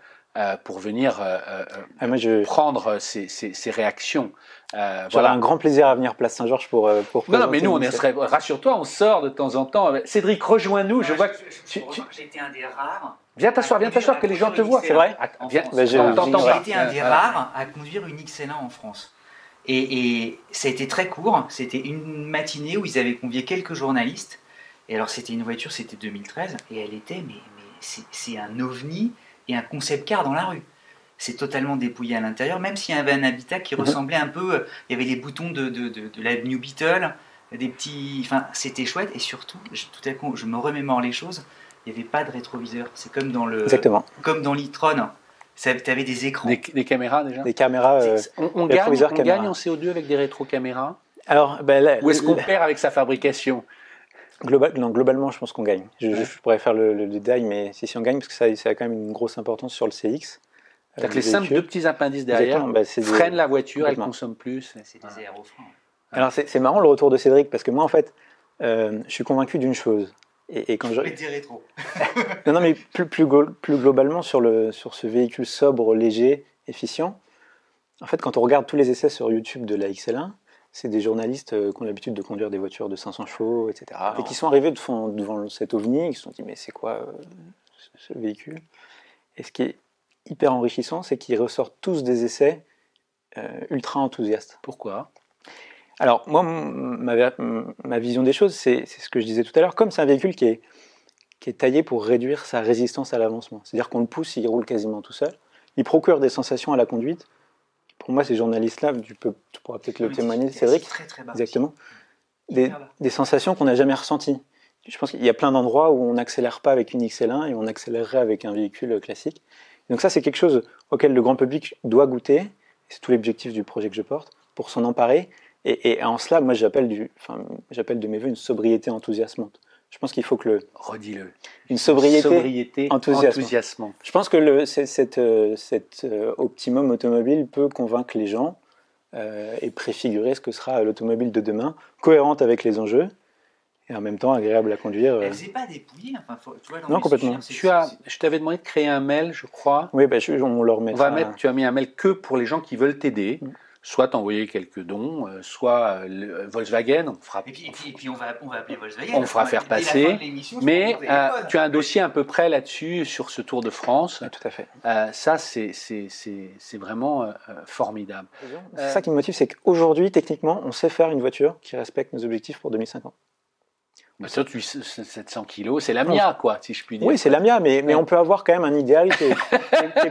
pour 0.63 0.79
venir 0.79 1.19
euh, 1.19 1.39
euh, 1.47 1.65
ah, 1.99 2.17
je... 2.17 2.43
prendre 2.43 2.99
ces, 2.99 3.27
ces, 3.27 3.71
réactions. 3.71 4.31
voilà 4.73 5.31
un 5.31 5.39
grand 5.39 5.57
plaisir 5.57 5.87
à 5.87 5.95
venir 5.95 6.15
Place 6.15 6.35
Saint-Georges 6.35 6.69
pour, 6.69 6.91
pour 7.11 7.25
Non, 7.27 7.39
non, 7.39 7.47
mais 7.47 7.59
nous, 7.59 7.71
on 7.71 7.81
est, 7.81 7.89
rassure-toi, 7.89 8.77
on 8.77 8.83
sort 8.83 9.21
de 9.21 9.29
temps 9.29 9.55
en 9.55 9.65
temps. 9.65 9.93
Cédric, 10.05 10.43
rejoins-nous. 10.43 11.03
Je 11.03 11.13
vois 11.13 11.29
J'étais 11.65 12.39
un 12.39 12.49
des 12.49 12.65
rares. 12.65 13.17
Viens 13.35 13.51
t'asseoir, 13.51 13.79
viens 13.79 13.91
t'asseoir, 13.91 14.19
que 14.19 14.27
les 14.27 14.35
gens 14.35 14.51
te 14.51 14.61
voient. 14.61 14.81
C'est 14.81 14.93
vrai 14.93 15.17
J'ai 15.49 15.97
été 16.57 16.73
un 16.73 16.91
des 16.91 17.01
rares 17.01 17.51
à 17.55 17.65
conduire 17.65 18.05
une 18.05 18.17
XL1 18.17 18.53
en 18.53 18.69
France. 18.69 19.13
Et, 19.69 20.25
et, 20.25 20.39
ça 20.51 20.69
a 20.69 20.71
été 20.71 20.87
très 20.87 21.07
court. 21.07 21.45
C'était 21.49 21.79
une 21.79 22.25
matinée 22.25 22.77
où 22.77 22.85
ils 22.85 22.97
avaient 22.97 23.15
convié 23.15 23.43
quelques 23.43 23.73
journalistes. 23.73 24.39
Et 24.87 24.95
alors, 24.95 25.09
c'était 25.09 25.33
une 25.33 25.43
voiture, 25.43 25.71
c'était 25.71 25.97
2013. 25.97 26.55
Et 26.71 26.79
elle 26.79 26.93
était, 26.93 27.21
mais, 27.27 27.33
mais 27.57 28.03
c'est 28.11 28.37
un 28.37 28.59
ovni 28.59 29.11
et 29.47 29.55
un 29.55 29.61
concept 29.61 30.07
car 30.07 30.23
dans 30.23 30.33
la 30.33 30.45
rue. 30.45 30.61
C'est 31.17 31.35
totalement 31.35 31.75
dépouillé 31.75 32.15
à 32.15 32.21
l'intérieur, 32.21 32.59
même 32.59 32.75
s'il 32.75 32.95
y 32.95 32.97
avait 32.97 33.11
un 33.11 33.23
habitat 33.23 33.59
qui 33.59 33.75
mhm. 33.75 33.81
ressemblait 33.81 34.15
un 34.15 34.27
peu. 34.27 34.53
Euh, 34.53 34.67
il 34.89 34.93
y 34.93 34.95
avait 34.95 35.09
les 35.09 35.15
boutons 35.15 35.49
de, 35.49 35.69
de, 35.69 35.89
de, 35.89 36.21
la 36.21 36.35
New 36.41 36.59
Beetle, 36.59 37.13
des 37.51 37.69
petits. 37.69 38.21
Enfin, 38.23 38.45
c'était 38.53 38.85
chouette 38.85 39.09
et 39.15 39.19
surtout, 39.19 39.57
tout 39.69 40.09
à 40.09 40.13
coup, 40.13 40.35
je 40.35 40.45
me 40.45 40.57
remémore 40.57 41.01
les 41.01 41.11
choses. 41.11 41.45
Il 41.85 41.93
n'y 41.93 41.99
avait 41.99 42.07
pas 42.07 42.23
de 42.23 42.31
rétroviseur. 42.31 42.87
C'est 42.93 43.11
comme 43.11 43.31
dans 43.31 43.45
le. 43.45 43.63
Exactement. 43.63 44.05
Comme 44.21 44.41
dans 44.41 44.53
l'e-tron. 44.53 45.09
Tu 45.55 45.69
avais 45.69 46.03
des 46.03 46.27
écrans. 46.27 46.47
Des, 46.47 46.85
caméras 46.85 47.23
déjà? 47.23 47.41
Des 47.41 47.53
caméras. 47.53 48.01
Euh, 48.01 48.19
on, 48.37 48.67
gagne, 48.67 48.83
on 48.87 49.23
gagne, 49.23 49.47
en 49.47 49.53
CO2 49.53 49.89
avec 49.89 50.05
des 50.05 50.15
rétro-caméras 50.15 50.99
Alors, 51.25 51.63
ben, 51.63 51.99
Ou 52.03 52.11
est-ce 52.11 52.21
qu'on 52.21 52.35
perd 52.35 52.61
avec 52.61 52.77
sa 52.77 52.91
fabrication? 52.91 53.63
Global, 54.43 54.73
non, 54.77 54.89
globalement, 54.89 55.31
je 55.31 55.39
pense 55.39 55.51
qu'on 55.51 55.63
gagne. 55.63 55.87
Je, 55.99 56.39
pourrais 56.41 56.59
faire 56.59 56.73
le, 56.73 57.07
détail, 57.07 57.43
mais 57.43 57.71
si, 57.73 57.87
si 57.87 57.97
on 57.97 58.01
gagne, 58.01 58.19
parce 58.19 58.27
que 58.27 58.33
ça, 58.33 58.55
ça, 58.55 58.69
a 58.69 58.75
quand 58.75 58.87
même 58.87 58.93
une 58.93 59.11
grosse 59.11 59.37
importance 59.37 59.73
sur 59.73 59.87
le 59.87 59.91
CX. 59.91 60.39
Euh, 60.99 61.07
les 61.07 61.21
simples 61.21 61.49
deux 61.49 61.61
petits 61.61 61.85
appendices 61.85 62.25
derrière 62.25 62.65
bah, 62.67 62.83
freinent 62.83 63.35
la 63.35 63.47
voiture, 63.47 63.87
elle 63.87 63.97
consomme 63.97 64.35
plus. 64.35 64.73
C'est 64.83 65.01
des 65.01 65.19
aérofreins. 65.19 65.63
Alors 66.11 66.31
c'est 66.31 66.59
marrant 66.59 66.79
le 66.79 66.87
retour 66.87 67.09
de 67.09 67.17
Cédric, 67.17 67.49
parce 67.49 67.63
que 67.63 67.71
moi, 67.71 67.83
en 67.83 67.87
fait, 67.87 68.13
euh, 68.61 68.99
je 69.07 69.11
suis 69.11 69.23
convaincu 69.23 69.59
d'une 69.59 69.73
chose. 69.73 70.13
Et, 70.49 70.73
et 70.73 70.77
quand 70.77 70.93
je... 70.93 71.01
rétro. 71.01 71.61
non, 72.45 72.53
non, 72.53 72.61
mais 72.61 72.73
plus, 72.73 73.05
plus, 73.05 73.27
plus 73.61 73.77
globalement 73.77 74.21
sur, 74.21 74.39
le, 74.39 74.71
sur 74.71 74.93
ce 74.93 75.05
véhicule 75.05 75.45
sobre, 75.45 75.93
léger, 75.93 76.45
efficient, 76.67 77.19
en 78.01 78.05
fait, 78.05 78.21
quand 78.21 78.37
on 78.37 78.41
regarde 78.41 78.65
tous 78.65 78.75
les 78.75 78.89
essais 78.89 79.09
sur 79.09 79.31
YouTube 79.31 79.65
de 79.65 79.75
la 79.75 79.89
XL1, 79.89 80.31
c'est 80.77 80.89
des 80.89 81.01
journalistes 81.01 81.53
euh, 81.53 81.71
qui 81.71 81.81
ont 81.81 81.85
l'habitude 81.85 82.13
de 82.13 82.21
conduire 82.21 82.51
des 82.51 82.59
voitures 82.59 82.87
de 82.87 82.95
500 82.95 83.25
chevaux, 83.25 83.67
etc. 83.67 83.99
Et 84.19 84.23
qui 84.23 84.35
sont 84.35 84.45
arrivés 84.45 84.69
devant, 84.69 85.07
devant 85.07 85.49
cet 85.49 85.73
ovni, 85.73 86.11
qui 86.11 86.15
se 86.15 86.21
sont 86.21 86.29
dit 86.29 86.43
mais 86.43 86.55
c'est 86.55 86.71
quoi 86.71 86.91
euh, 86.91 87.11
ce, 87.95 88.13
véhicule? 88.13 88.61
Et 89.37 89.43
ce 89.43 89.51
qui 89.51 89.63
est 89.63 89.79
hyper 90.27 90.53
enrichissant, 90.53 91.01
c'est 91.01 91.17
qu'ils 91.17 91.41
ressortent 91.41 91.73
tous 91.81 92.03
des 92.03 92.25
essais 92.25 92.63
euh, 93.39 93.47
ultra 93.71 94.01
enthousiastes. 94.01 94.59
Pourquoi? 94.61 95.09
Alors 95.99 96.23
moi, 96.27 96.43
ma, 96.43 97.31
ma, 97.83 97.97
vision 97.97 98.21
des 98.21 98.33
choses, 98.33 98.53
c'est 98.53 98.85
ce 98.85 99.09
que 99.09 99.19
je 99.19 99.25
disais 99.25 99.41
tout 99.41 99.53
à 99.55 99.61
l'heure, 99.61 99.73
comme 99.73 99.89
c'est 99.89 100.03
un 100.03 100.05
véhicule 100.05 100.35
qui 100.35 100.45
est, 100.45 100.61
qui 101.39 101.49
est 101.49 101.53
taillé 101.53 101.81
pour 101.81 102.05
réduire 102.05 102.45
sa 102.45 102.61
résistance 102.61 103.15
à 103.15 103.17
l'avancement. 103.17 103.61
C'est-à-dire 103.63 103.89
qu'on 103.89 104.01
le 104.01 104.05
pousse, 104.05 104.37
il 104.37 104.47
roule 104.47 104.65
quasiment 104.65 105.01
tout 105.01 105.13
seul. 105.13 105.33
Il 105.75 105.83
procure 105.83 106.19
des 106.19 106.29
sensations 106.29 106.71
à 106.71 106.77
la 106.77 106.85
conduite 106.85 107.25
pour 108.07 108.13
moi, 108.13 108.23
ces 108.23 108.37
journalistes-là, 108.37 108.93
tu, 109.03 109.15
peux, 109.15 109.33
tu 109.51 109.59
pourras 109.59 109.79
peut-être 109.79 109.99
le 109.99 110.09
témoigner, 110.09 110.49
Cédric. 110.49 110.83
Très, 110.83 111.05
très 111.07 111.23
bas 111.25 111.33
Exactement. 111.33 111.73
Des, 112.47 112.71
des, 113.01 113.09
sensations 113.09 113.53
qu'on 113.53 113.65
n'a 113.65 113.75
jamais 113.75 113.93
ressenties. 113.93 114.39
Je 114.87 114.97
pense 114.97 115.11
qu'il 115.11 115.21
y 115.25 115.27
a 115.27 115.33
plein 115.33 115.51
d'endroits 115.51 115.91
où 115.91 116.09
on 116.09 116.13
n'accélère 116.13 116.61
pas 116.61 116.71
avec 116.71 116.93
une 116.93 117.01
XL1 117.01 117.49
et 117.49 117.53
on 117.53 117.67
accélérerait 117.67 118.19
avec 118.19 118.45
un 118.45 118.53
véhicule 118.53 119.01
classique. 119.01 119.41
Donc 119.89 119.99
ça, 119.99 120.09
c'est 120.09 120.21
quelque 120.21 120.37
chose 120.37 120.63
auquel 120.89 121.13
le 121.13 121.21
grand 121.21 121.35
public 121.35 121.75
doit 121.83 122.07
goûter. 122.07 122.49
C'est 122.87 123.01
tout 123.01 123.11
l'objectif 123.11 123.51
du 123.51 123.65
projet 123.65 123.89
que 123.89 123.95
je 123.97 124.03
porte, 124.03 124.31
pour 124.55 124.69
s'en 124.69 124.85
emparer. 124.85 125.27
Et, 125.65 125.89
et, 125.91 126.03
en 126.05 126.17
cela, 126.17 126.39
moi, 126.39 126.53
j'appelle 126.53 126.87
de 126.87 128.07
mes 128.07 128.19
voeux 128.19 128.29
une 128.29 128.37
sobriété 128.37 128.89
enthousiasmante. 128.89 129.59
Je 129.89 129.99
pense 129.99 130.11
qu'il 130.11 130.23
faut 130.23 130.37
que 130.37 130.49
le. 130.49 130.59
Redis-le. 130.75 131.31
Une 131.69 131.77
sobriété, 131.77 132.87
enthousiasmante. 132.91 133.95
Je 134.03 134.11
pense 134.11 134.29
que 134.29 134.37
le, 134.37 134.65
cet, 134.65 135.17
euh, 135.17 135.55
cet 135.55 136.01
euh, 136.03 136.33
optimum 136.37 136.91
automobile 136.91 137.47
peut 137.47 137.69
convaincre 137.69 138.17
les 138.17 138.27
gens 138.27 138.59
euh, 139.15 139.55
et 139.61 139.71
préfigurer 139.71 140.35
ce 140.35 140.41
que 140.41 140.51
sera 140.51 140.83
l'automobile 140.83 141.31
de 141.31 141.41
demain, 141.41 141.75
cohérente 142.01 142.41
avec 142.41 142.63
les 142.63 142.79
enjeux 142.79 143.09
et 143.89 143.95
en 143.95 144.01
même 144.01 144.19
temps 144.19 144.33
agréable 144.33 144.73
à 144.73 144.77
conduire. 144.77 145.21
Elle 145.21 145.31
faisait 145.31 145.47
pas 145.47 145.65
dépouiller, 145.65 146.13
enfin, 146.17 146.37
tu 146.61 146.69
vois, 146.69 146.81
Non, 146.89 146.99
complètement. 146.99 147.39
Tu 147.39 147.69
as, 147.69 147.89
je 148.05 148.19
t'avais 148.19 148.39
demandé 148.39 148.57
de 148.57 148.63
créer 148.63 148.87
un 148.87 148.99
mail, 148.99 149.31
je 149.31 149.47
crois. 149.47 149.89
Oui, 149.93 150.05
ben, 150.07 150.21
on 150.41 150.63
leur 150.63 150.81
met. 150.81 150.91
On 150.91 150.97
va 150.97 151.11
mettre, 151.11 151.35
tu 151.35 151.47
as 151.47 151.53
mis 151.53 151.63
un 151.63 151.71
mail 151.71 151.93
que 151.95 152.09
pour 152.09 152.35
les 152.35 152.45
gens 152.45 152.59
qui 152.59 152.75
veulent 152.75 152.99
t'aider. 152.99 153.39
Mm 153.41 153.47
soit 153.81 154.15
envoyer 154.15 154.47
quelques 154.47 154.81
dons, 154.81 155.27
euh, 155.27 155.41
soit 155.41 156.01
euh, 156.05 156.47
Volkswagen, 156.49 157.07
on 157.07 157.21
fera. 157.21 157.43
Et 157.45 157.51
puis, 157.51 157.71
et 157.85 157.91
puis, 157.93 158.09
on, 158.09 158.13
va, 158.13 158.35
on 158.41 158.47
va 158.47 158.57
appeler 158.57 158.75
Volkswagen. 158.75 159.13
On 159.15 159.25
fera 159.25 159.45
faire 159.45 159.65
passer. 159.65 160.17
Mais 160.61 160.97
euh, 161.09 161.29
tu 161.47 161.57
as 161.57 161.63
un 161.63 161.69
dossier 161.69 162.01
à 162.01 162.09
peu 162.09 162.23
près 162.23 162.49
là-dessus 162.49 163.05
sur 163.05 163.29
ce 163.29 163.41
Tour 163.41 163.61
de 163.61 163.69
France. 163.69 164.23
tout 164.31 164.47
à 164.47 164.49
fait. 164.49 164.67
ça, 165.13 165.37
c'est 165.37 166.77
vraiment 166.77 167.33
formidable. 167.65 168.27
C'est 168.75 168.89
ça 168.89 169.01
qui 169.01 169.09
me 169.09 169.15
motive, 169.15 169.33
c'est 169.33 169.47
qu'aujourd'hui, 169.47 170.11
techniquement, 170.11 170.61
on 170.63 170.71
sait 170.71 170.89
faire 170.89 171.09
une 171.11 171.21
voiture 171.21 171.57
qui 171.61 171.75
respecte 171.75 172.13
nos 172.13 172.23
objectifs 172.23 172.59
pour 172.59 172.71
2050. 172.71 173.13
Mais 174.19 174.29
ça, 174.29 174.43
tu, 174.43 174.61
700 174.61 175.43
kilos, 175.43 175.83
c'est 175.83 175.93
la 175.93 176.03
Mia, 176.03 176.35
quoi, 176.39 176.57
si 176.61 176.73
je 176.73 176.83
puis 176.83 176.97
dire. 176.97 177.07
Oui, 177.07 177.19
c'est 177.19 177.29
la 177.29 177.39
Mia, 177.39 177.59
mais, 177.59 177.83
mais 177.83 177.93
on 177.93 178.03
peut 178.03 178.17
avoir 178.17 178.43
quand 178.43 178.53
même 178.53 178.63
un 178.63 178.75
idéal 178.75 179.15
qui 179.15 179.25
est, 179.25 179.35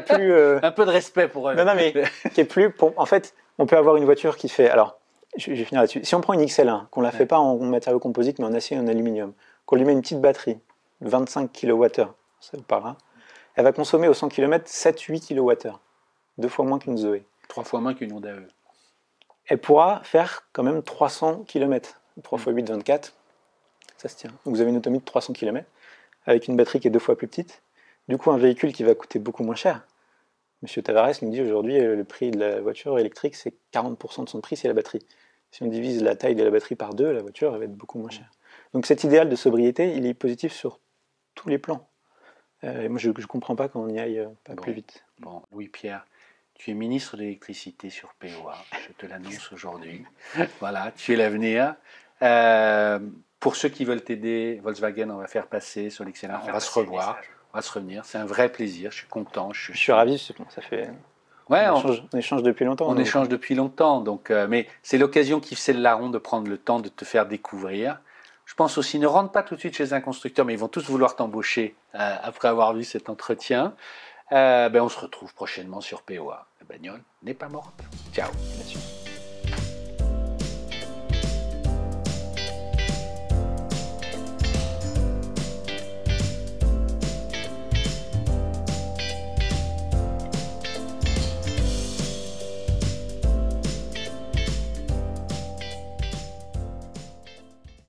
plus. 0.06 0.32
Euh, 0.32 0.60
un 0.62 0.70
peu 0.70 0.84
de 0.84 0.90
respect 0.90 1.26
pour 1.26 1.50
eux. 1.50 1.54
Non, 1.56 1.64
non, 1.64 1.74
mais 1.74 1.92
qui 2.34 2.40
est 2.40 2.44
plus. 2.44 2.72
En 2.96 3.06
fait, 3.06 3.34
on 3.58 3.66
peut 3.66 3.76
avoir 3.76 3.96
une 3.96 4.04
voiture 4.04 4.36
qui 4.36 4.48
fait. 4.48 4.68
Alors, 4.68 4.98
je 5.36 5.50
vais 5.50 5.64
finir 5.64 5.80
là-dessus. 5.80 6.04
Si 6.04 6.14
on 6.14 6.20
prend 6.20 6.32
une 6.32 6.42
XL1, 6.42 6.88
qu'on 6.88 7.00
ne 7.00 7.06
la 7.06 7.12
fait 7.12 7.26
pas 7.26 7.38
en 7.38 7.58
matériaux 7.58 7.98
composites, 7.98 8.38
mais 8.38 8.46
en 8.46 8.54
acier 8.54 8.76
et 8.76 8.80
en 8.80 8.86
aluminium, 8.86 9.32
qu'on 9.66 9.76
lui 9.76 9.84
met 9.84 9.92
une 9.92 10.00
petite 10.00 10.20
batterie, 10.20 10.58
25 11.02 11.52
kWh, 11.52 12.06
ça 12.40 12.56
vous 12.56 12.62
parlera, 12.62 12.96
elle 13.54 13.64
va 13.64 13.72
consommer 13.72 14.08
au 14.08 14.14
100 14.14 14.28
km 14.28 14.70
7-8 14.70 15.28
kWh, 15.28 15.72
deux 16.38 16.48
fois 16.48 16.64
moins 16.64 16.78
qu'une 16.78 16.96
Zoé. 16.96 17.24
Trois 17.48 17.64
fois 17.64 17.80
moins 17.80 17.94
qu'une 17.94 18.12
Honda 18.12 18.30
E. 18.30 18.48
Elle 19.46 19.58
pourra 19.58 20.00
faire 20.02 20.48
quand 20.52 20.62
même 20.62 20.82
300 20.82 21.44
km. 21.46 22.00
3 22.22 22.38
x 22.38 22.46
8, 22.48 22.70
24 22.70 23.12
ça 23.96 24.08
se 24.08 24.16
tient. 24.16 24.30
Donc 24.44 24.54
vous 24.54 24.60
avez 24.60 24.70
une 24.70 24.76
autonomie 24.76 25.00
de 25.00 25.04
300 25.04 25.32
km 25.32 25.66
avec 26.26 26.48
une 26.48 26.56
batterie 26.56 26.80
qui 26.80 26.88
est 26.88 26.90
deux 26.90 26.98
fois 26.98 27.16
plus 27.16 27.28
petite. 27.28 27.62
Du 28.08 28.18
coup, 28.18 28.30
un 28.30 28.38
véhicule 28.38 28.72
qui 28.72 28.84
va 28.84 28.94
coûter 28.94 29.18
beaucoup 29.18 29.42
moins 29.42 29.54
cher. 29.54 29.86
Monsieur 30.62 30.82
Tavares 30.82 31.12
nous 31.22 31.30
dit 31.30 31.42
aujourd'hui 31.42 31.78
euh, 31.78 31.96
le 31.96 32.04
prix 32.04 32.30
de 32.30 32.38
la 32.38 32.60
voiture 32.60 32.98
électrique, 32.98 33.36
c'est 33.36 33.54
40% 33.72 34.24
de 34.24 34.28
son 34.28 34.40
prix, 34.40 34.56
c'est 34.56 34.68
la 34.68 34.74
batterie. 34.74 35.04
Si 35.50 35.62
on 35.62 35.66
divise 35.66 36.02
la 36.02 36.16
taille 36.16 36.34
de 36.34 36.42
la 36.42 36.50
batterie 36.50 36.76
par 36.76 36.94
deux, 36.94 37.12
la 37.12 37.22
voiture 37.22 37.52
elle 37.52 37.58
va 37.58 37.64
être 37.66 37.76
beaucoup 37.76 37.98
moins 37.98 38.10
chère. 38.10 38.30
Donc 38.72 38.86
cet 38.86 39.04
idéal 39.04 39.28
de 39.28 39.36
sobriété, 39.36 39.94
il 39.94 40.06
est 40.06 40.14
positif 40.14 40.52
sur 40.52 40.80
tous 41.34 41.48
les 41.48 41.58
plans. 41.58 41.88
Euh, 42.64 42.88
moi, 42.88 42.98
je 42.98 43.10
ne 43.10 43.26
comprends 43.26 43.54
pas 43.54 43.68
qu'on 43.68 43.88
y 43.88 43.98
aille 43.98 44.18
euh, 44.18 44.28
pas 44.44 44.54
plus 44.54 44.72
vite. 44.72 45.04
Bon, 45.20 45.42
Louis-Pierre, 45.52 46.06
tu 46.54 46.70
es 46.70 46.74
ministre 46.74 47.16
de 47.16 47.22
l'électricité 47.22 47.90
sur 47.90 48.14
POA, 48.14 48.56
je 48.88 48.92
te 48.94 49.06
l'annonce 49.06 49.52
aujourd'hui. 49.52 50.04
voilà, 50.60 50.90
tu 50.96 51.12
es 51.12 51.16
l'avenir. 51.16 51.76
Pour 53.40 53.56
ceux 53.56 53.68
qui 53.68 53.84
veulent 53.84 54.02
t'aider, 54.02 54.58
Volkswagen, 54.62 55.10
on 55.10 55.18
va 55.18 55.26
faire 55.26 55.46
passer 55.46 55.90
sur 55.90 56.04
l'excellent. 56.04 56.40
On 56.42 56.52
va 56.52 56.60
se 56.60 56.72
revoir, 56.72 57.20
on 57.56 57.60
va 57.60 57.62
se 57.62 57.72
revenir. 57.72 58.04
C'est 58.04 58.18
un 58.18 58.26
vrai 58.26 58.50
plaisir. 58.50 58.90
Je 58.90 58.98
suis 58.98 59.06
content. 59.06 59.50
Je, 59.54 59.72
suis 59.72 59.90
ravi. 59.90 60.18
Ça 60.18 60.60
fait. 60.60 60.90
Ouais, 61.48 61.66
on, 61.68 62.18
échange, 62.18 62.42
depuis 62.42 62.66
longtemps. 62.66 62.86
On 62.86 62.98
échange 62.98 63.30
depuis 63.30 63.54
longtemps. 63.54 64.02
Donc, 64.02 64.30
euh, 64.30 64.46
mais 64.46 64.68
c'est 64.82 64.98
l'occasion 64.98 65.40
qui 65.40 65.54
fait 65.54 65.72
le 65.72 65.80
larron 65.80 66.10
de 66.10 66.18
prendre 66.18 66.50
le 66.50 66.58
temps 66.58 66.80
de 66.80 66.90
te 66.90 67.06
faire 67.06 67.24
découvrir. 67.24 68.00
Je 68.44 68.54
pense 68.54 68.76
aussi, 68.76 68.98
ne 68.98 69.06
rentre 69.06 69.32
pas 69.32 69.42
tout 69.42 69.54
de 69.54 69.60
suite 69.60 69.74
chez 69.74 69.94
un 69.94 70.02
constructeur, 70.02 70.44
mais 70.44 70.52
ils 70.52 70.58
vont 70.58 70.68
tous 70.68 70.90
vouloir 70.90 71.16
t'embaucher 71.16 71.74
euh, 71.94 72.16
après 72.22 72.48
avoir 72.48 72.74
vu 72.74 72.84
cet 72.84 73.08
entretien. 73.08 73.74
Euh, 74.32 74.68
ben, 74.68 74.82
on 74.82 74.90
se 74.90 74.98
retrouve 74.98 75.32
prochainement 75.32 75.80
sur 75.80 76.02
POA. 76.02 76.46
La 76.60 76.66
bagnole 76.66 77.02
n'est 77.22 77.34
pas 77.34 77.48
morte. 77.48 77.80
Ciao. 78.12 78.30
Merci. 78.58 79.05